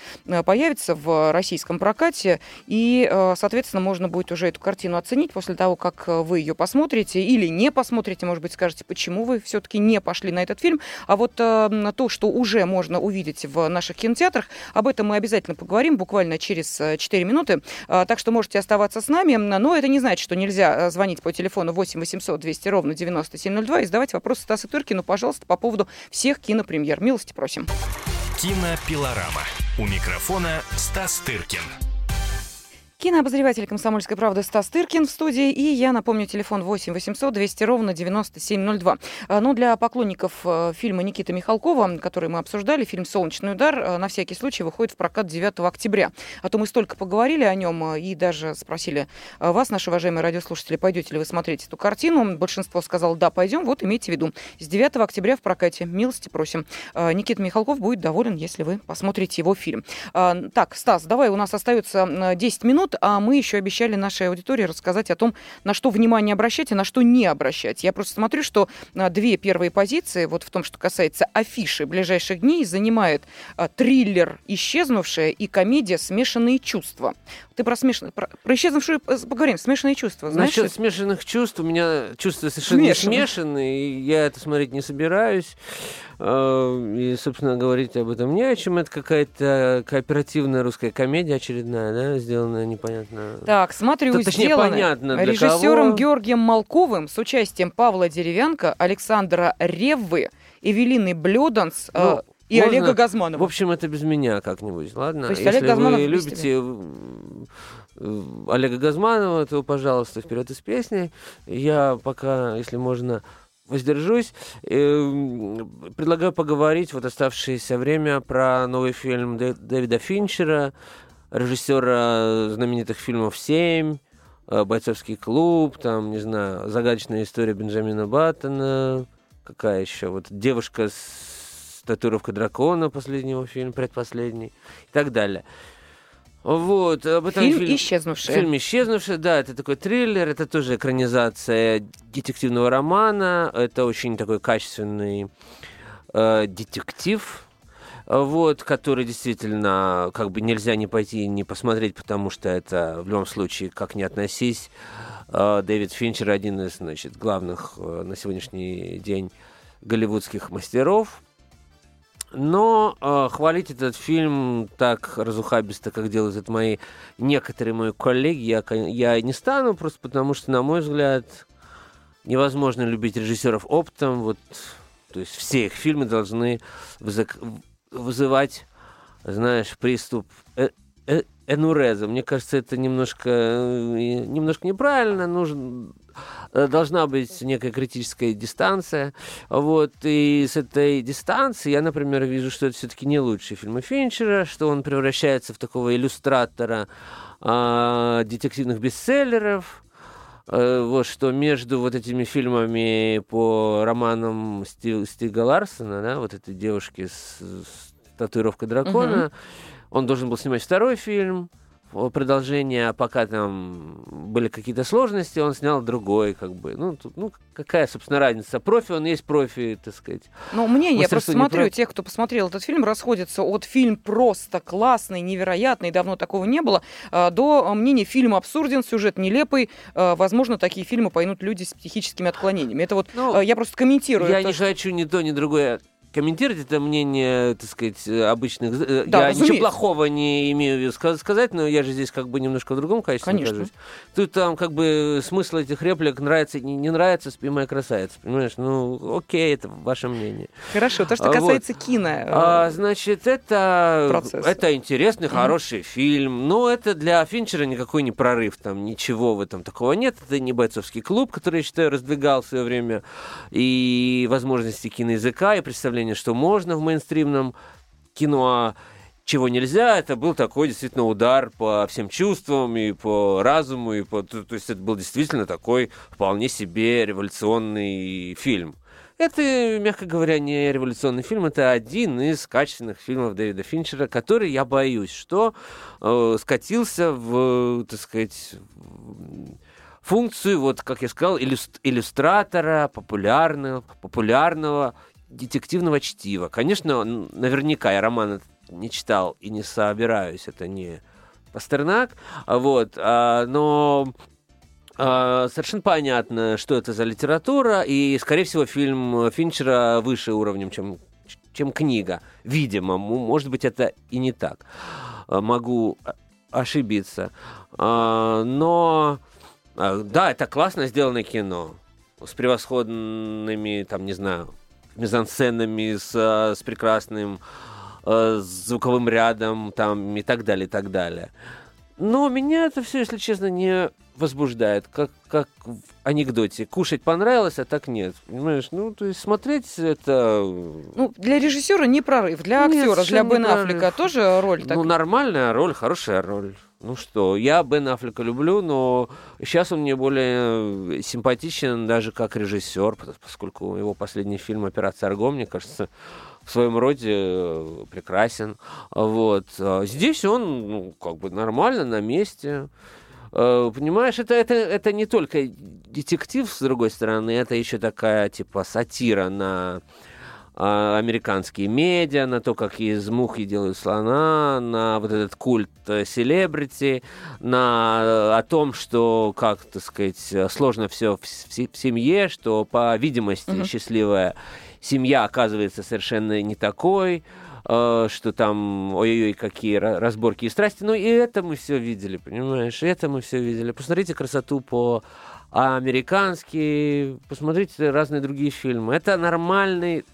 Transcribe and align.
появится 0.44 0.94
в 0.94 1.32
российском 1.32 1.78
прокате, 1.78 2.40
и, 2.66 3.10
соответственно, 3.36 3.80
можно 3.80 4.08
будет 4.08 4.32
уже 4.32 4.48
эту 4.48 4.60
картину 4.60 4.96
оценить 4.96 5.32
после 5.32 5.54
того, 5.54 5.76
как 5.76 6.04
вы 6.06 6.40
ее 6.40 6.54
посмотрите 6.54 7.22
или 7.22 7.46
не 7.46 7.70
посмотрите, 7.70 8.26
может 8.26 8.42
быть, 8.42 8.52
скажете, 8.52 8.84
почему 8.84 9.24
вы 9.24 9.40
все-таки 9.40 9.78
не 9.78 10.00
пошли 10.00 10.32
на 10.32 10.42
этот 10.42 10.60
фильм. 10.60 10.80
А 11.06 11.16
вот 11.16 11.34
то, 11.34 12.08
что 12.08 12.28
уже 12.28 12.64
можно 12.66 13.00
увидеть 13.00 13.44
в 13.46 13.68
наших 13.68 13.96
кинотеатрах, 13.96 14.48
об 14.74 14.88
этом 14.88 15.06
мы 15.06 15.16
обязательно 15.16 15.54
поговорим 15.54 15.96
буквально 15.96 16.38
через 16.38 16.76
4 16.76 16.98
э, 17.10 17.24
минуты. 17.24 17.62
А, 17.88 18.04
так 18.04 18.18
что 18.18 18.30
можете 18.30 18.58
оставаться 18.58 19.00
с 19.00 19.08
нами. 19.08 19.36
Но 19.36 19.76
это 19.76 19.88
не 19.88 20.00
значит, 20.00 20.22
что 20.22 20.36
нельзя 20.36 20.86
э, 20.86 20.90
звонить 20.90 21.22
по 21.22 21.32
телефону 21.32 21.72
8 21.72 22.00
800 22.00 22.40
200 22.40 22.68
ровно 22.68 22.94
9702 22.94 23.80
и 23.80 23.84
задавать 23.86 24.12
вопросы 24.12 24.42
Стасу 24.42 24.68
Тыркину, 24.68 25.02
пожалуйста, 25.02 25.46
по 25.46 25.56
поводу 25.56 25.88
всех 26.10 26.38
кинопремьер. 26.38 27.00
Милости 27.00 27.32
просим. 27.32 27.66
Кинопилорама. 28.40 29.42
У 29.78 29.86
микрофона 29.86 30.62
Стас 30.76 31.20
Тыркин. 31.20 31.95
Кинообозреватель 32.98 33.66
«Комсомольской 33.66 34.16
правды» 34.16 34.42
Стас 34.42 34.68
Тыркин 34.70 35.06
в 35.06 35.10
студии. 35.10 35.52
И 35.52 35.60
я 35.60 35.92
напомню, 35.92 36.24
телефон 36.24 36.62
8 36.62 36.94
800 36.94 37.34
200 37.34 37.64
ровно 37.64 37.92
9702. 37.92 38.96
А, 39.28 39.40
ну, 39.42 39.52
для 39.52 39.76
поклонников 39.76 40.32
э, 40.46 40.72
фильма 40.74 41.02
Никиты 41.02 41.34
Михалкова, 41.34 41.98
который 41.98 42.30
мы 42.30 42.38
обсуждали, 42.38 42.86
фильм 42.86 43.04
«Солнечный 43.04 43.52
удар», 43.52 43.78
э, 43.78 43.98
на 43.98 44.08
всякий 44.08 44.34
случай 44.34 44.62
выходит 44.62 44.94
в 44.94 44.96
прокат 44.96 45.26
9 45.26 45.60
октября. 45.60 46.10
А 46.40 46.48
то 46.48 46.56
мы 46.56 46.66
столько 46.66 46.96
поговорили 46.96 47.44
о 47.44 47.54
нем 47.54 47.84
э, 47.84 48.00
и 48.00 48.14
даже 48.14 48.54
спросили 48.54 49.08
вас, 49.40 49.68
наши 49.68 49.90
уважаемые 49.90 50.22
радиослушатели, 50.22 50.76
пойдете 50.76 51.12
ли 51.12 51.18
вы 51.18 51.26
смотреть 51.26 51.66
эту 51.66 51.76
картину. 51.76 52.38
Большинство 52.38 52.80
сказало, 52.80 53.14
да, 53.14 53.28
пойдем. 53.28 53.66
Вот 53.66 53.82
имейте 53.82 54.10
в 54.10 54.14
виду. 54.14 54.32
С 54.58 54.68
9 54.68 54.96
октября 54.96 55.36
в 55.36 55.42
прокате. 55.42 55.84
Милости 55.84 56.30
просим. 56.30 56.64
Никита 56.94 57.42
Михалков 57.42 57.78
будет 57.78 58.00
доволен, 58.00 58.36
если 58.36 58.62
вы 58.62 58.78
посмотрите 58.78 59.42
его 59.42 59.54
фильм. 59.54 59.84
Так, 60.12 60.74
Стас, 60.74 61.04
давай, 61.04 61.28
у 61.28 61.36
нас 61.36 61.52
остается 61.52 62.34
10 62.34 62.64
минут 62.64 62.85
минут, 62.86 62.94
а 63.00 63.20
мы 63.20 63.36
еще 63.36 63.58
обещали 63.58 63.96
нашей 63.96 64.28
аудитории 64.28 64.62
рассказать 64.64 65.10
о 65.10 65.16
том, 65.16 65.34
на 65.64 65.74
что 65.74 65.90
внимание 65.90 66.32
обращать 66.32 66.70
и 66.70 66.74
на 66.74 66.84
что 66.84 67.02
не 67.02 67.26
обращать. 67.26 67.84
Я 67.84 67.92
просто 67.92 68.14
смотрю, 68.14 68.42
что 68.42 68.68
а, 68.94 69.10
две 69.10 69.36
первые 69.36 69.70
позиции, 69.70 70.26
вот 70.26 70.42
в 70.42 70.50
том, 70.50 70.64
что 70.64 70.78
касается 70.78 71.26
афиши 71.32 71.86
ближайших 71.86 72.40
дней, 72.40 72.64
занимает 72.64 73.22
а, 73.56 73.68
триллер 73.68 74.38
«Исчезнувшая» 74.46 75.30
и 75.30 75.46
комедия 75.46 75.98
«Смешанные 75.98 76.58
чувства». 76.58 77.14
Ты 77.56 77.64
про, 77.64 77.74
смешанные, 77.74 78.12
про, 78.12 78.28
про 78.42 78.54
исчезнувшую 78.54 79.00
поговорим. 79.00 79.56
Смешанные 79.56 79.94
чувства, 79.94 80.30
знаешь? 80.30 80.54
Насчет 80.54 80.72
смешанных 80.72 81.24
чувств, 81.24 81.58
у 81.58 81.62
меня 81.62 82.08
чувства 82.18 82.50
совершенно 82.50 82.82
Смешанные. 82.82 83.18
смешанные, 83.18 83.88
и 83.88 84.00
я 84.02 84.26
это 84.26 84.38
смотреть 84.38 84.72
не 84.72 84.82
собираюсь. 84.82 85.56
А, 86.18 86.94
и, 86.94 87.16
собственно, 87.16 87.56
говорить 87.56 87.96
об 87.96 88.10
этом 88.10 88.34
не 88.34 88.42
о 88.42 88.54
чем. 88.56 88.76
Это 88.78 88.90
какая-то 88.90 89.84
кооперативная 89.86 90.62
русская 90.62 90.90
комедия 90.90 91.36
очередная, 91.36 91.92
да, 91.92 92.18
сделанная 92.18 92.66
непонятно. 92.76 93.38
Так, 93.44 93.72
смотрю, 93.72 94.12
То, 94.12 94.24
точнее, 94.24 94.56
понятно 94.56 95.16
для 95.16 95.24
режиссером 95.24 95.86
кого. 95.86 95.96
Георгием 95.96 96.38
Малковым 96.38 97.08
с 97.08 97.18
участием 97.18 97.70
Павла 97.70 98.08
Деревянко, 98.08 98.72
Александра 98.72 99.54
Реввы, 99.58 100.30
Эвелины 100.62 101.14
Блёданс, 101.14 101.90
ну, 101.92 102.22
и 102.48 102.60
можно... 102.60 102.78
Олега 102.78 102.94
Газманова. 102.94 103.40
В 103.40 103.44
общем, 103.44 103.70
это 103.70 103.88
без 103.88 104.02
меня 104.02 104.40
как-нибудь, 104.40 104.94
ладно? 104.94 105.26
То 105.26 105.30
есть 105.30 105.42
Если 105.42 105.58
Олег 105.58 105.68
Газманов 105.68 106.00
вы 106.00 106.06
любите 106.06 106.62
э, 107.98 108.22
Олега 108.48 108.76
Газманова, 108.78 109.46
то, 109.46 109.62
пожалуйста, 109.62 110.20
вперед 110.20 110.50
из 110.50 110.60
песни. 110.60 111.10
Я 111.46 111.98
пока, 112.02 112.56
если 112.56 112.76
можно, 112.76 113.22
воздержусь. 113.66 114.32
Эм, 114.62 115.68
предлагаю 115.96 116.32
поговорить 116.32 116.92
вот 116.92 117.04
оставшееся 117.04 117.78
время 117.78 118.20
про 118.20 118.66
новый 118.68 118.92
фильм 118.92 119.36
Дэвида 119.36 119.98
Финчера, 119.98 120.72
режиссера 121.30 122.48
знаменитых 122.50 122.98
фильмов 122.98 123.36
«Семь», 123.36 123.98
э, 124.48 124.64
«Бойцовский 124.64 125.16
клуб», 125.16 125.78
там, 125.78 126.10
не 126.10 126.18
знаю, 126.18 126.68
«Загадочная 126.68 127.22
история 127.22 127.54
Бенджамина 127.54 128.06
Баттона», 128.06 129.06
какая 129.44 129.80
еще, 129.80 130.08
вот 130.08 130.26
«Девушка 130.30 130.88
с 130.88 131.82
татуировкой 131.84 132.34
дракона», 132.34 132.90
последний 132.90 133.32
его 133.32 133.46
фильм, 133.46 133.72
предпоследний, 133.72 134.48
и 134.48 134.92
так 134.92 135.12
далее. 135.12 135.44
Вот, 136.42 137.04
об 137.06 137.26
этом 137.26 137.42
фильм, 137.42 137.58
фильм 137.58 137.74
«Исчезнувшая». 137.74 138.36
Фильм 138.36 138.56
«Исчезнувшая», 138.56 139.16
да, 139.18 139.40
это 139.40 139.54
такой 139.54 139.74
триллер, 139.74 140.28
это 140.28 140.46
тоже 140.46 140.76
экранизация 140.76 141.84
детективного 142.14 142.70
романа, 142.70 143.50
это 143.52 143.84
очень 143.84 144.16
такой 144.16 144.38
качественный 144.38 145.28
э, 146.12 146.46
детектив, 146.46 147.45
вот, 148.06 148.62
который 148.62 149.04
действительно 149.04 150.10
как 150.14 150.30
бы 150.30 150.40
нельзя 150.40 150.76
не 150.76 150.86
пойти 150.86 151.24
и 151.24 151.28
не 151.28 151.44
посмотреть, 151.44 151.94
потому 151.94 152.30
что 152.30 152.48
это 152.48 153.02
в 153.02 153.08
любом 153.08 153.26
случае, 153.26 153.70
как 153.70 153.94
ни 153.94 154.02
относись, 154.02 154.70
э, 155.28 155.62
Дэвид 155.64 155.92
Финчер 155.92 156.30
один 156.30 156.60
из, 156.60 156.76
значит, 156.76 157.16
главных 157.16 157.74
э, 157.78 158.02
на 158.04 158.16
сегодняшний 158.16 158.98
день 158.98 159.30
голливудских 159.82 160.50
мастеров– 160.50 161.22
но 162.32 162.96
э, 163.00 163.28
хвалить 163.32 163.70
этот 163.70 163.96
фильм 163.96 164.68
так 164.76 165.16
разухабисто, 165.16 165.90
как 165.90 166.10
делают 166.10 166.36
это 166.36 166.50
мои 166.50 166.78
некоторые 167.18 167.72
мои 167.72 167.92
коллеги, 167.92 168.40
я, 168.40 168.64
я 168.70 169.20
не 169.20 169.32
стану, 169.32 169.74
просто 169.74 170.00
потому 170.00 170.34
что, 170.34 170.50
на 170.50 170.62
мой 170.62 170.80
взгляд, 170.80 171.46
невозможно 172.24 172.82
любить 172.82 173.16
режиссеров 173.16 173.64
оптом. 173.68 174.22
Вот, 174.22 174.38
то 175.12 175.20
есть 175.20 175.34
все 175.34 175.66
их 175.66 175.72
фильмы 175.72 176.04
должны 176.04 176.60
вызывать, 177.96 178.66
знаешь, 179.24 179.76
приступ 179.78 180.26
э 180.56 180.70
э 181.06 181.22
энуреза. 181.48 182.08
Мне 182.08 182.22
кажется, 182.22 182.56
это 182.56 182.76
немножко, 182.76 183.30
э, 183.30 184.24
немножко 184.26 184.66
неправильно. 184.66 185.26
Нужно 185.26 185.92
должна 186.52 187.06
быть 187.06 187.40
некая 187.42 187.70
критическая 187.70 188.32
дистанция. 188.32 189.12
Вот, 189.48 189.92
и 190.02 190.46
с 190.48 190.56
этой 190.56 191.02
дистанции 191.02 191.70
я, 191.70 191.82
например, 191.82 192.24
вижу, 192.24 192.50
что 192.50 192.66
это 192.66 192.76
все-таки 192.76 193.06
не 193.06 193.20
лучшие 193.20 193.56
фильмы 193.56 193.80
Финчера, 193.80 194.44
что 194.44 194.68
он 194.68 194.82
превращается 194.82 195.54
в 195.54 195.58
такого 195.58 195.94
иллюстратора 195.94 196.88
э, 197.40 198.22
детективных 198.24 198.80
бестселлеров, 198.80 199.84
вот 200.48 201.06
что 201.06 201.32
между 201.32 201.80
вот 201.80 201.94
этими 201.94 202.24
фильмами 202.24 203.18
по 203.18 203.82
романам 203.84 204.64
Стив, 204.66 205.08
Стига 205.08 205.40
Ларсона, 205.40 206.02
да, 206.02 206.18
вот 206.18 206.34
этой 206.34 206.54
девушки 206.54 207.06
с, 207.06 207.38
с 207.40 207.94
татуировкой 208.16 208.68
дракона, 208.68 209.26
угу. 209.26 209.34
он 209.90 210.06
должен 210.06 210.30
был 210.30 210.36
снимать 210.36 210.62
второй 210.62 210.96
фильм, 210.96 211.50
продолжение, 212.12 212.92
пока 212.92 213.26
там 213.26 214.04
были 214.10 214.48
какие-то 214.48 214.84
сложности, 214.84 215.38
он 215.38 215.54
снял 215.54 215.80
другой, 215.80 216.34
как 216.34 216.54
бы. 216.54 216.76
Ну, 216.76 216.96
тут, 216.96 217.16
ну 217.16 217.32
какая, 217.52 217.86
собственно, 217.86 218.18
разница? 218.18 218.60
Профи, 218.60 218.92
он 218.92 219.04
есть 219.04 219.24
профи, 219.24 219.78
так 219.82 219.94
сказать. 219.94 220.22
Ну, 220.52 220.66
мнение, 220.66 221.02
я 221.02 221.08
просто 221.08 221.32
смотрю, 221.32 221.64
про... 221.64 221.70
тех, 221.70 221.88
кто 221.90 222.02
посмотрел 222.02 222.48
этот 222.48 222.62
фильм, 222.62 222.84
расходятся 222.84 223.42
от 223.42 223.64
фильм 223.64 223.96
просто 223.96 224.60
классный, 224.60 225.20
невероятный, 225.20 225.90
давно 225.90 226.16
такого 226.16 226.44
не 226.44 226.60
было, 226.60 226.82
а, 227.10 227.30
до 227.30 227.74
мнения 227.74 228.04
фильм 228.04 228.34
абсурден, 228.34 228.84
сюжет 228.84 229.18
нелепый, 229.18 229.70
а, 229.94 230.16
возможно, 230.16 230.58
такие 230.58 230.84
фильмы 230.86 231.10
поймут 231.10 231.42
люди 231.42 231.64
с 231.64 231.72
психическими 231.74 232.28
отклонениями. 232.28 232.82
Это 232.82 232.94
вот 232.94 233.08
ну, 233.14 233.36
а, 233.36 233.44
я 233.44 233.56
просто 233.56 233.76
комментирую. 233.76 234.30
Я 234.30 234.42
то, 234.42 234.48
не 234.48 234.52
что... 234.52 234.64
хочу 234.64 234.90
ни 234.90 235.04
то, 235.04 235.22
ни 235.22 235.30
другое 235.30 235.80
комментировать 236.16 236.62
это 236.62 236.80
мнение, 236.80 237.54
так 237.56 237.68
сказать, 237.68 238.08
обычных... 238.08 238.72
Э, 238.80 239.04
да, 239.06 239.18
я 239.18 239.28
разумеется. 239.28 239.42
ничего 239.42 239.58
плохого 239.58 240.06
не 240.06 240.50
имею 240.52 240.90
сказать, 240.92 241.52
но 241.52 241.66
я 241.66 241.82
же 241.82 241.92
здесь 241.92 242.10
как 242.10 242.30
бы 242.30 242.40
немножко 242.40 242.74
в 242.74 242.76
другом 242.76 243.02
качестве 243.02 243.32
Конечно. 243.32 243.52
нахожусь. 243.52 243.74
Тут 244.14 244.32
там 244.32 244.56
как 244.56 244.72
бы 244.72 245.20
смысл 245.22 245.58
этих 245.58 245.82
реплик 245.82 246.18
нравится, 246.18 246.58
не, 246.58 246.74
не 246.74 246.90
нравится, 246.90 247.30
спи 247.30 247.50
моя 247.50 247.66
красавица, 247.66 248.14
понимаешь? 248.22 248.52
Ну, 248.56 249.18
окей, 249.18 249.52
это 249.52 249.68
ваше 249.68 250.08
мнение. 250.08 250.48
Хорошо, 250.72 251.04
то, 251.04 251.16
что 251.16 251.30
касается 251.30 251.74
вот. 251.74 251.84
кино. 251.84 252.08
А, 252.28 252.70
значит, 252.70 253.26
это, 253.26 254.06
процесс. 254.08 254.46
это 254.46 254.74
интересный, 254.74 255.28
хороший 255.28 255.80
mm-hmm. 255.80 255.82
фильм, 255.82 256.48
но 256.48 256.70
это 256.70 256.94
для 256.94 257.22
Финчера 257.26 257.64
никакой 257.64 258.02
не 258.02 258.12
прорыв, 258.12 258.56
там 258.56 258.86
ничего 258.86 259.34
в 259.34 259.40
этом 259.42 259.62
такого 259.62 259.92
нет. 259.92 260.16
Это 260.26 260.40
не 260.40 260.54
бойцовский 260.54 261.02
клуб, 261.02 261.30
который, 261.30 261.58
я 261.58 261.62
считаю, 261.62 261.90
раздвигал 261.90 262.40
в 262.40 262.46
свое 262.46 262.64
время 262.64 263.02
и 263.50 264.26
возможности 264.30 264.88
киноязыка, 264.88 265.56
и 265.56 265.60
представления 265.60 266.05
представление, 266.06 266.14
что 266.14 266.34
можно 266.34 266.76
в 266.76 266.80
мейнстримном 266.80 267.54
кино, 268.14 268.46
а 268.46 268.74
чего 269.24 269.48
нельзя, 269.48 269.98
это 269.98 270.14
был 270.14 270.34
такой 270.34 270.68
действительно 270.68 271.04
удар 271.04 271.50
по 271.50 271.86
всем 271.88 272.08
чувствам 272.08 272.76
и 272.76 272.92
по 272.92 273.42
разуму, 273.42 273.94
и 273.94 274.02
по... 274.02 274.22
то 274.22 274.44
есть 274.50 274.70
это 274.70 274.80
был 274.80 274.96
действительно 274.96 275.46
такой 275.46 275.90
вполне 276.10 276.48
себе 276.48 277.04
революционный 277.04 278.34
фильм. 278.34 278.76
Это, 279.18 279.78
мягко 279.80 280.04
говоря, 280.04 280.38
не 280.38 280.70
революционный 280.70 281.22
фильм, 281.22 281.46
это 281.46 281.70
один 281.70 282.20
из 282.20 282.46
качественных 282.46 282.98
фильмов 283.00 283.34
Дэвида 283.34 283.62
Финчера, 283.62 284.06
который, 284.06 284.50
я 284.50 284.64
боюсь, 284.64 285.10
что 285.10 285.54
э, 286.02 286.36
скатился 286.38 287.12
в, 287.12 287.84
так 287.86 287.98
сказать, 287.98 288.56
функцию, 290.02 290.60
вот, 290.60 290.82
как 290.82 291.02
я 291.02 291.08
сказал, 291.08 291.38
иллюстратора 291.38 292.88
популярного, 292.92 293.82
популярного 294.00 294.94
детективного 295.36 296.00
чтива. 296.00 296.48
Конечно, 296.48 297.04
наверняка 297.04 297.92
я 297.92 298.00
роман 298.00 298.40
не 298.68 298.90
читал 298.90 299.36
и 299.40 299.50
не 299.50 299.62
собираюсь, 299.62 300.48
это 300.48 300.66
не 300.66 301.00
Пастернак, 301.52 302.10
вот, 302.46 302.94
а, 302.98 303.46
но 303.46 304.12
а, 304.98 305.48
совершенно 305.48 305.82
понятно, 305.82 306.56
что 306.58 306.74
это 306.74 306.92
за 306.92 307.04
литература, 307.04 307.82
и, 307.82 308.18
скорее 308.18 308.44
всего, 308.44 308.66
фильм 308.66 309.30
Финчера 309.30 310.00
выше 310.02 310.32
уровнем, 310.32 310.70
чем, 310.70 310.98
чем 311.52 311.72
книга. 311.72 312.20
Видимо, 312.44 312.98
может 312.98 313.48
быть, 313.48 313.64
это 313.64 313.92
и 314.10 314.18
не 314.18 314.32
так. 314.32 314.66
А, 315.28 315.40
могу 315.40 315.96
ошибиться. 316.50 317.32
Но, 317.78 319.18
да, 319.74 320.30
это 320.30 320.46
классно 320.46 320.86
сделанное 320.86 321.22
кино 321.22 321.74
с 322.24 322.32
превосходными, 322.32 323.86
там, 323.88 324.06
не 324.06 324.14
знаю, 324.14 324.54
мизансценами, 324.96 325.96
с, 325.96 326.14
с 326.14 326.62
прекрасным 326.62 327.38
э, 328.04 328.38
звуковым 328.42 329.08
рядом 329.08 329.72
там, 329.74 330.16
и 330.16 330.22
так 330.22 330.44
далее, 330.44 330.66
и 330.66 330.70
так 330.70 330.90
далее. 330.90 331.30
Но 331.98 332.28
меня 332.28 332.66
это 332.66 332.82
все, 332.82 332.98
если 332.98 333.16
честно, 333.16 333.48
не 333.48 333.90
возбуждает, 334.16 334.86
как, 334.88 335.10
как 335.28 335.48
в 335.64 335.78
анекдоте. 336.04 336.66
Кушать 336.66 337.02
понравилось, 337.02 337.58
а 337.58 337.64
так 337.64 337.88
нет. 337.88 338.14
Понимаешь? 338.26 338.68
Ну, 338.70 338.92
то 338.92 339.06
есть 339.06 339.20
смотреть 339.20 339.78
это... 339.78 340.40
Ну, 340.42 341.14
для 341.16 341.38
режиссера 341.38 341.86
не 341.86 342.02
прорыв, 342.02 342.42
для 342.42 342.66
Нет, 342.66 342.88
актера, 342.88 343.04
для 343.06 343.22
Бен. 343.24 343.46
Аффлека 343.46 343.92
тоже 343.96 344.40
роль 344.42 344.60
Ну, 344.60 344.66
такая. 344.66 344.84
нормальная 344.84 345.52
роль, 345.54 345.72
хорошая 345.72 346.20
роль. 346.22 346.54
Ну 346.80 346.94
что, 346.94 347.36
я 347.36 347.62
Бен 347.62 347.88
Аффлека 347.88 348.22
люблю, 348.22 348.60
но 348.60 349.08
сейчас 349.40 349.72
он 349.72 349.80
мне 349.80 349.96
более 349.96 351.02
симпатичен 351.02 351.86
даже 351.86 352.12
как 352.12 352.36
режиссер, 352.36 352.92
пос- 352.92 353.16
поскольку 353.20 353.76
его 353.76 353.94
последний 353.94 354.36
фильм 354.36 354.66
«Операция 354.66 355.06
Арго», 355.06 355.30
мне 355.30 355.46
кажется, 355.46 355.88
в 356.42 356.50
своем 356.50 356.76
роде 356.76 357.12
э, 357.14 357.84
прекрасен. 357.90 358.58
Вот. 358.90 359.46
А 359.58 359.86
Здесь 359.86 360.24
он, 360.26 360.70
ну, 360.70 360.94
как 361.00 361.16
бы 361.16 361.30
нормально, 361.30 361.86
на 361.86 362.02
месте. 362.02 362.68
Э, 363.32 363.70
Понимаешь, 363.74 364.18
это, 364.18 364.34
это, 364.34 364.52
это 364.54 364.92
не 364.92 365.06
только 365.06 365.48
детектив, 365.48 366.48
с 366.48 366.60
другой 366.60 366.90
стороны, 366.90 367.30
это 367.30 367.54
еще 367.54 367.78
такая, 367.78 368.28
типа, 368.28 368.64
сатира 368.64 369.30
на 369.30 369.80
американские 370.56 371.68
медиа, 371.68 372.26
на 372.26 372.40
то, 372.40 372.54
как 372.54 372.80
из 372.80 373.08
мухи 373.10 373.44
делают 373.44 373.76
слона, 373.76 374.58
на 374.60 374.98
вот 375.00 375.12
этот 375.12 375.36
культ 375.36 375.68
э, 375.86 376.04
селебрити, 376.06 377.02
на 377.40 378.00
э, 378.02 378.38
о 378.38 378.42
том, 378.42 378.72
что, 378.72 379.34
как, 379.36 379.60
так 379.64 379.82
сказать, 379.82 380.34
сложно 380.50 380.88
все 380.88 381.16
в, 381.16 381.20
в 381.22 381.76
семье, 381.76 382.28
что, 382.28 382.64
по 382.64 382.96
видимости, 382.96 383.50
Мгм. 383.50 383.64
счастливая 383.66 384.34
семья 384.80 385.24
оказывается 385.24 385.82
совершенно 385.82 386.40
не 386.40 386.54
такой, 386.54 387.22
э, 387.68 388.08
что 388.10 388.32
там, 388.32 388.94
ой-ой-ой, 388.94 389.34
какие 389.34 389.78
ра- 389.78 389.98
разборки 389.98 390.46
и 390.46 390.48
страсти. 390.48 390.84
Ну, 390.84 390.94
и 390.94 391.02
это 391.02 391.42
мы 391.42 391.56
все 391.56 391.76
видели, 391.78 392.16
понимаешь? 392.16 392.82
Это 392.82 393.08
мы 393.10 393.20
все 393.20 393.38
видели. 393.40 393.72
Посмотрите 393.72 394.14
красоту 394.14 394.60
по 394.60 395.02
американски, 395.50 397.18
посмотрите 397.28 397.90
разные 397.90 398.20
другие 398.20 398.50
фильмы. 398.50 398.94
Это 398.94 399.16
нормальный 399.16 400.04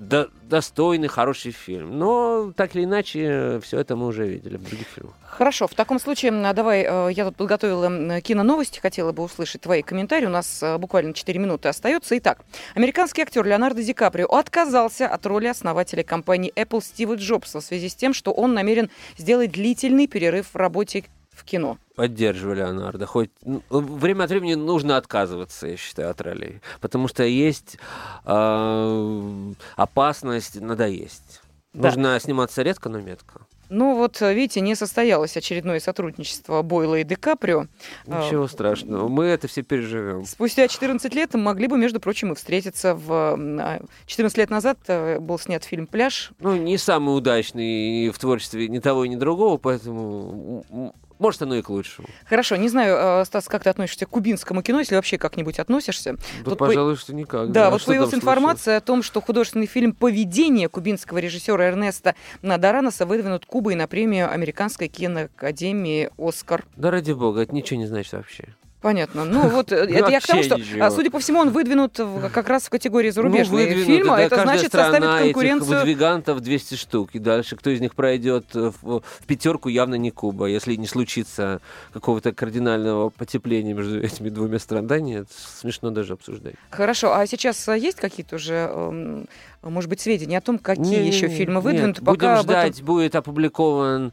до- 0.00 0.30
достойный, 0.42 1.08
хороший 1.08 1.52
фильм. 1.52 1.98
Но, 1.98 2.52
так 2.56 2.74
или 2.74 2.84
иначе, 2.84 3.60
все 3.62 3.78
это 3.78 3.94
мы 3.96 4.06
уже 4.06 4.26
видели 4.26 4.56
в 4.56 4.62
других 4.64 4.86
фильмах. 4.88 5.14
Хорошо, 5.22 5.68
в 5.68 5.74
таком 5.74 6.00
случае 6.00 6.32
давай, 6.52 6.84
э, 6.88 7.12
я 7.12 7.26
тут 7.26 7.36
подготовила 7.36 8.20
киноновости, 8.20 8.80
хотела 8.80 9.12
бы 9.12 9.22
услышать 9.22 9.60
твои 9.60 9.82
комментарии. 9.82 10.26
У 10.26 10.30
нас 10.30 10.62
э, 10.62 10.78
буквально 10.78 11.12
4 11.12 11.38
минуты 11.38 11.68
остается. 11.68 12.16
Итак, 12.18 12.40
американский 12.74 13.22
актер 13.22 13.44
Леонардо 13.44 13.82
Ди 13.82 13.92
Каприо 13.92 14.26
отказался 14.26 15.06
от 15.06 15.24
роли 15.26 15.46
основателя 15.46 16.02
компании 16.02 16.52
Apple 16.56 16.82
Стива 16.82 17.14
Джобса 17.14 17.60
в 17.60 17.64
связи 17.64 17.88
с 17.88 17.94
тем, 17.94 18.14
что 18.14 18.32
он 18.32 18.54
намерен 18.54 18.90
сделать 19.18 19.52
длительный 19.52 20.06
перерыв 20.06 20.48
в 20.52 20.56
работе 20.56 21.04
в 21.40 21.44
кино. 21.44 21.78
Поддерживаю 21.96 22.56
Леонардо. 22.56 23.06
Хоть 23.06 23.30
ну, 23.44 23.62
время 23.70 24.24
от 24.24 24.30
времени 24.30 24.54
нужно 24.54 24.96
отказываться, 24.96 25.66
я 25.66 25.76
считаю, 25.76 26.10
от 26.10 26.20
ролей. 26.20 26.60
Потому 26.80 27.08
что 27.08 27.24
есть 27.24 27.78
э, 28.24 29.52
опасность 29.76 30.60
надоесть. 30.60 31.42
Да. 31.72 31.88
Нужно 31.88 32.18
сниматься 32.20 32.62
редко, 32.62 32.88
но 32.88 33.00
метко. 33.00 33.40
Ну 33.70 33.94
вот, 33.94 34.20
видите, 34.20 34.60
не 34.60 34.74
состоялось 34.74 35.36
очередное 35.36 35.78
сотрудничество 35.78 36.62
Бойла 36.62 36.96
и 36.96 37.04
Ди 37.04 37.14
Каприо. 37.14 37.66
А, 38.08 38.26
Ничего 38.26 38.48
страшного. 38.48 39.06
Мы 39.06 39.26
это 39.26 39.46
все 39.46 39.62
переживем. 39.62 40.24
Спустя 40.26 40.66
14 40.66 41.14
лет 41.14 41.34
могли 41.34 41.68
бы, 41.68 41.78
между 41.78 42.00
прочим, 42.00 42.32
и 42.32 42.34
встретиться. 42.34 42.96
В... 42.96 43.12
м, 43.34 43.60
а, 43.60 43.80
14 44.06 44.36
лет 44.38 44.50
назад 44.50 44.78
э, 44.88 45.20
был 45.20 45.38
снят 45.38 45.62
фильм 45.62 45.86
«Пляж». 45.86 46.32
Ну, 46.40 46.56
не 46.56 46.78
самый 46.78 47.16
удачный 47.16 48.10
в 48.10 48.18
творчестве 48.18 48.66
ни 48.66 48.80
того, 48.80 49.06
ни 49.06 49.14
другого, 49.14 49.56
поэтому 49.56 50.92
может 51.20 51.42
оно 51.42 51.54
и 51.54 51.62
к 51.62 51.68
лучшему. 51.70 52.08
Хорошо, 52.28 52.56
не 52.56 52.68
знаю, 52.68 53.20
э, 53.20 53.24
Стас, 53.24 53.46
как 53.48 53.62
ты 53.62 53.70
относишься 53.70 54.06
к 54.06 54.08
кубинскому 54.08 54.62
кино, 54.62 54.80
если 54.80 54.94
вообще 54.96 55.18
как-нибудь 55.18 55.58
относишься. 55.58 56.16
Да, 56.44 56.50
по- 56.50 56.56
пожалуй, 56.56 56.96
что 56.96 57.14
никак. 57.14 57.52
Да, 57.52 57.68
А 57.68 57.70
вот 57.70 57.80
что 57.80 57.88
появилась 57.88 58.10
случилось? 58.10 58.24
информация 58.34 58.76
о 58.78 58.80
том, 58.80 59.02
что 59.02 59.20
художественный 59.20 59.66
фильм 59.66 59.92
«Поведение» 59.92 60.68
кубинского 60.68 61.18
режиссера 61.18 61.64
Эрнеста 61.66 62.14
Надараноса 62.42 63.06
выдвинут 63.06 63.46
Кубой 63.46 63.74
на 63.74 63.86
премию 63.86 64.30
Американской 64.32 64.88
киноакадемии 64.88 66.10
«Оскар». 66.18 66.64
Да 66.76 66.90
ради 66.90 67.12
бога, 67.12 67.42
это 67.42 67.54
ничего 67.54 67.78
не 67.78 67.86
значит 67.86 68.12
вообще. 68.14 68.48
Понятно. 68.80 69.24
Ну 69.24 69.48
вот, 69.48 69.72
э, 69.72 69.76
это 69.90 70.10
я 70.10 70.20
к 70.20 70.26
тому, 70.26 70.42
что, 70.42 70.56
ничего. 70.56 70.84
а, 70.84 70.90
судя 70.90 71.10
по 71.10 71.18
всему, 71.18 71.40
он 71.40 71.50
выдвинут 71.50 71.98
в- 71.98 72.30
как 72.34 72.48
раз 72.48 72.64
в 72.64 72.70
категории 72.70 73.10
зарубежные 73.10 73.66
выдвинуты, 73.66 73.86
фильмы. 73.92 74.16
да, 74.16 74.20
это 74.22 74.42
значит 74.42 74.72
составит 74.72 75.04
этих 75.04 75.24
конкуренцию 75.24 75.78
выдвигантов 75.80 76.40
200 76.40 76.74
штук. 76.76 77.10
И 77.12 77.18
дальше 77.18 77.56
кто 77.56 77.70
из 77.70 77.80
них 77.80 77.94
пройдет 77.94 78.46
в, 78.54 78.72
в 78.82 79.26
пятерку, 79.26 79.68
явно 79.68 79.96
не 79.96 80.10
Куба. 80.10 80.46
Если 80.46 80.76
не 80.76 80.86
случится 80.86 81.60
какого-то 81.92 82.32
кардинального 82.32 83.10
потепления 83.10 83.74
между 83.74 84.00
этими 84.00 84.28
двумя 84.30 84.58
странами. 84.58 85.00
Нет, 85.00 85.28
смешно 85.30 85.90
даже 85.90 86.14
обсуждать. 86.14 86.54
Хорошо, 86.70 87.14
а 87.14 87.26
сейчас 87.26 87.68
а, 87.68 87.76
есть 87.76 87.98
какие-то 87.98 88.36
уже, 88.36 89.26
может 89.62 89.90
быть, 89.90 90.00
сведения 90.00 90.38
о 90.38 90.40
том, 90.40 90.58
какие 90.58 90.84
Не-не-не, 90.84 91.08
еще 91.08 91.28
фильмы 91.28 91.56
нет, 91.56 91.64
выдвинуты? 91.64 92.02
Будем 92.02 92.28
об 92.28 92.38
этом- 92.38 92.42
ждать, 92.42 92.82
будет 92.82 93.14
опубликован 93.14 94.12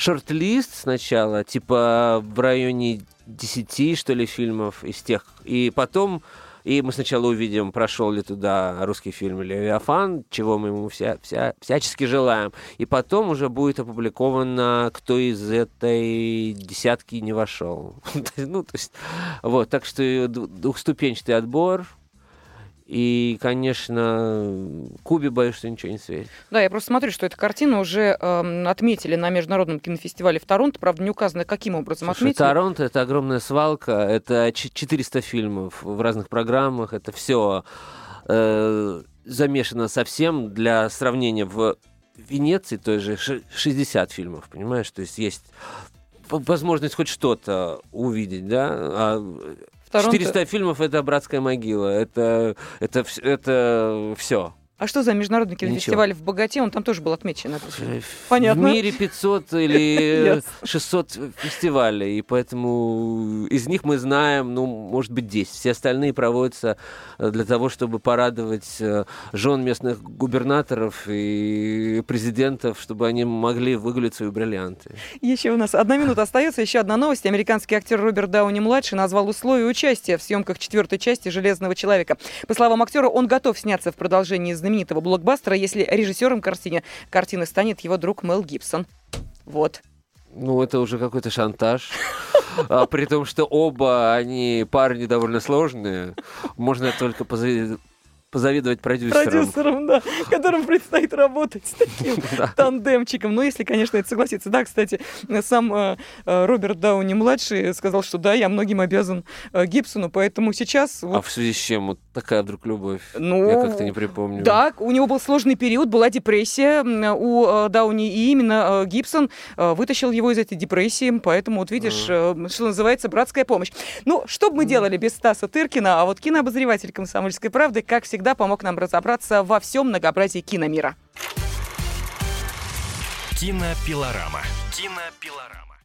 шорт-лист 0.00 0.74
сначала, 0.74 1.44
типа 1.44 2.24
в 2.24 2.40
районе 2.40 3.02
10, 3.26 3.98
что 3.98 4.14
ли, 4.14 4.24
фильмов 4.24 4.82
из 4.82 5.02
тех. 5.02 5.26
И 5.44 5.70
потом, 5.74 6.22
и 6.64 6.80
мы 6.80 6.92
сначала 6.92 7.26
увидим, 7.26 7.70
прошел 7.70 8.10
ли 8.10 8.22
туда 8.22 8.78
русский 8.86 9.10
фильм 9.10 9.42
«Левиафан», 9.42 10.24
чего 10.30 10.58
мы 10.58 10.68
ему 10.68 10.88
вся, 10.88 11.18
вся, 11.20 11.52
всячески 11.60 12.04
желаем. 12.04 12.52
И 12.78 12.86
потом 12.86 13.28
уже 13.28 13.50
будет 13.50 13.78
опубликовано, 13.78 14.90
кто 14.94 15.18
из 15.18 15.50
этой 15.50 16.54
десятки 16.54 17.16
не 17.16 17.34
вошел. 17.34 17.94
Ну, 18.38 18.62
то 18.64 18.72
есть, 18.72 18.92
вот, 19.42 19.68
так 19.68 19.84
что 19.84 20.28
двухступенчатый 20.28 21.36
отбор. 21.36 21.86
И, 22.92 23.38
конечно, 23.40 24.52
Кубе 25.04 25.30
боюсь, 25.30 25.54
что 25.54 25.70
ничего 25.70 25.92
не 25.92 25.98
светит. 25.98 26.28
Да, 26.50 26.60
я 26.60 26.68
просто 26.68 26.88
смотрю, 26.88 27.12
что 27.12 27.24
эту 27.24 27.36
картину 27.36 27.78
уже 27.78 28.16
эм, 28.20 28.66
отметили 28.66 29.14
на 29.14 29.30
Международном 29.30 29.78
кинофестивале 29.78 30.40
в 30.40 30.44
Торонто. 30.44 30.80
Правда, 30.80 31.04
не 31.04 31.10
указано, 31.10 31.44
каким 31.44 31.76
образом 31.76 32.06
Слушай, 32.08 32.18
отметили. 32.18 32.38
Торонто 32.38 32.82
это 32.82 33.00
огромная 33.02 33.38
свалка, 33.38 33.92
это 33.92 34.50
ч- 34.52 34.70
400 34.74 35.20
фильмов 35.20 35.84
в 35.84 36.00
разных 36.00 36.28
программах, 36.28 36.92
это 36.92 37.12
все 37.12 37.62
замешано 38.26 39.88
совсем 39.88 40.52
для 40.52 40.88
сравнения 40.90 41.44
в 41.44 41.76
Венеции 42.16 42.76
той 42.76 42.98
же 42.98 43.16
ш- 43.16 43.40
60 43.54 44.10
фильмов, 44.12 44.48
понимаешь, 44.50 44.90
то 44.90 45.00
есть 45.00 45.18
есть 45.18 45.44
возможность 46.28 46.94
хоть 46.94 47.08
что-то 47.08 47.80
увидеть, 47.92 48.46
да, 48.46 48.68
а 48.72 49.36
Торонто- 49.90 50.12
400 50.12 50.44
фильмов 50.44 50.80
это 50.80 51.02
братская 51.02 51.40
могила, 51.40 51.88
это 51.88 52.56
это 52.80 53.04
это 53.22 54.14
все. 54.16 54.54
А 54.80 54.86
что 54.86 55.02
за 55.02 55.12
Международный 55.12 55.56
Ничего. 55.56 55.68
кинофестиваль 55.68 56.14
в 56.14 56.22
Богате? 56.22 56.62
Он 56.62 56.70
там 56.70 56.82
тоже 56.82 57.02
был 57.02 57.12
отмечен. 57.12 57.54
это 57.54 57.70
всё. 57.70 57.84
В 58.00 58.28
Понятно. 58.30 58.68
мире 58.72 58.90
500 58.92 59.52
или 59.52 60.24
Ясно. 60.36 60.42
600 60.64 61.18
фестивалей, 61.36 62.16
и 62.18 62.22
поэтому 62.22 63.46
из 63.50 63.68
них 63.68 63.84
мы 63.84 63.98
знаем, 63.98 64.54
ну, 64.54 64.64
может 64.64 65.12
быть, 65.12 65.26
10. 65.26 65.52
Все 65.52 65.72
остальные 65.72 66.14
проводятся 66.14 66.78
э, 67.18 67.30
для 67.30 67.44
того, 67.44 67.68
чтобы 67.68 67.98
порадовать 67.98 68.80
э, 68.80 69.04
жен 69.34 69.62
местных 69.62 70.02
губернаторов 70.02 71.02
и 71.08 72.02
президентов, 72.06 72.80
чтобы 72.80 73.06
они 73.06 73.26
могли 73.26 73.76
выгулять 73.76 74.14
свои 74.14 74.30
бриллианты. 74.30 74.94
Еще 75.20 75.50
у 75.50 75.58
нас 75.58 75.74
одна 75.74 75.98
минута 75.98 76.22
остается. 76.22 76.62
Еще 76.62 76.78
одна 76.78 76.96
новость. 76.96 77.26
Американский 77.26 77.74
актер 77.74 78.00
Роберт 78.00 78.30
Дауни-младший 78.30 78.96
назвал 78.96 79.28
условия 79.28 79.66
участия 79.66 80.16
в 80.16 80.22
съемках 80.22 80.58
четвертой 80.58 80.98
части 80.98 81.28
«Железного 81.28 81.74
человека». 81.74 82.16
По 82.48 82.54
словам 82.54 82.82
актера, 82.82 83.08
он 83.08 83.26
готов 83.26 83.58
сняться 83.58 83.92
в 83.92 83.94
продолжении 83.94 84.54
знаменитого 84.54 84.69
блокбастера, 85.00 85.54
если 85.56 85.86
режиссером 85.88 86.40
картины, 86.40 86.82
картины 87.10 87.46
станет 87.46 87.80
его 87.80 87.96
друг 87.96 88.22
Мел 88.22 88.42
Гибсон. 88.42 88.86
Вот. 89.44 89.82
Ну, 90.34 90.62
это 90.62 90.78
уже 90.78 90.98
какой-то 90.98 91.30
шантаж. 91.30 91.90
А, 92.68 92.86
при 92.86 93.04
том, 93.06 93.24
что 93.24 93.44
оба 93.44 94.14
они 94.14 94.66
парни 94.70 95.06
довольно 95.06 95.40
сложные. 95.40 96.14
Можно 96.56 96.92
только 96.98 97.24
позави- 97.24 97.78
позавидовать 98.30 98.80
продюсерам. 98.80 99.24
Продюсером, 99.24 99.86
да, 99.86 100.02
которым 100.30 100.64
предстоит 100.64 101.12
работать 101.12 101.66
с 101.66 101.70
таким 101.70 102.16
тандемчиком. 102.56 103.34
Ну, 103.34 103.42
если, 103.42 103.64
конечно, 103.64 103.96
это 103.96 104.08
согласится. 104.08 104.50
Да, 104.50 104.64
кстати, 104.64 105.00
сам 105.42 105.72
э, 105.74 105.96
э, 106.26 106.46
Роберт 106.46 106.78
Дауни-младший 106.78 107.74
сказал, 107.74 108.02
что 108.02 108.18
да, 108.18 108.34
я 108.34 108.48
многим 108.48 108.80
обязан 108.80 109.24
э, 109.52 109.66
Гибсону, 109.66 110.10
поэтому 110.10 110.52
сейчас... 110.52 111.02
А 111.02 111.20
в 111.20 111.30
связи 111.30 111.52
с 111.52 111.56
чем 111.56 111.88
вот 111.88 111.98
такая 112.14 112.42
вдруг 112.42 112.66
любовь? 112.66 113.02
ну, 113.18 113.48
Я 113.48 113.62
как-то 113.62 113.84
не 113.84 113.92
припомню. 113.92 114.44
Да, 114.44 114.72
у 114.78 114.90
него 114.92 115.06
был 115.06 115.20
сложный 115.20 115.56
период, 115.56 115.88
была 115.88 116.10
депрессия 116.10 116.82
у 116.82 117.68
Дауни, 117.68 118.12
и 118.12 118.30
именно 118.30 118.84
Гибсон 118.86 119.30
вытащил 119.56 120.10
его 120.10 120.30
из 120.30 120.38
этой 120.38 120.56
депрессии, 120.56 121.10
поэтому, 121.18 121.60
вот 121.60 121.70
видишь, 121.70 121.94
что 121.94 122.34
называется, 122.60 123.08
братская 123.08 123.44
помощь. 123.44 123.72
Ну, 124.04 124.24
что 124.26 124.50
бы 124.50 124.58
мы 124.58 124.64
делали 124.64 124.96
без 124.96 125.14
Стаса 125.14 125.48
Тыркина, 125.48 126.00
а 126.00 126.04
вот 126.04 126.20
кинообозреватель 126.20 126.92
«Комсомольской 126.92 127.50
правды», 127.50 127.82
как 127.82 128.06
всегда, 128.20 128.34
помог 128.34 128.62
нам 128.62 128.78
разобраться 128.78 129.42
во 129.42 129.60
всем 129.60 129.88
многообразии 129.88 130.40
киномира. 130.40 130.94
Кинопилорама. 133.38 134.42
Кинопилорама. 134.76 135.69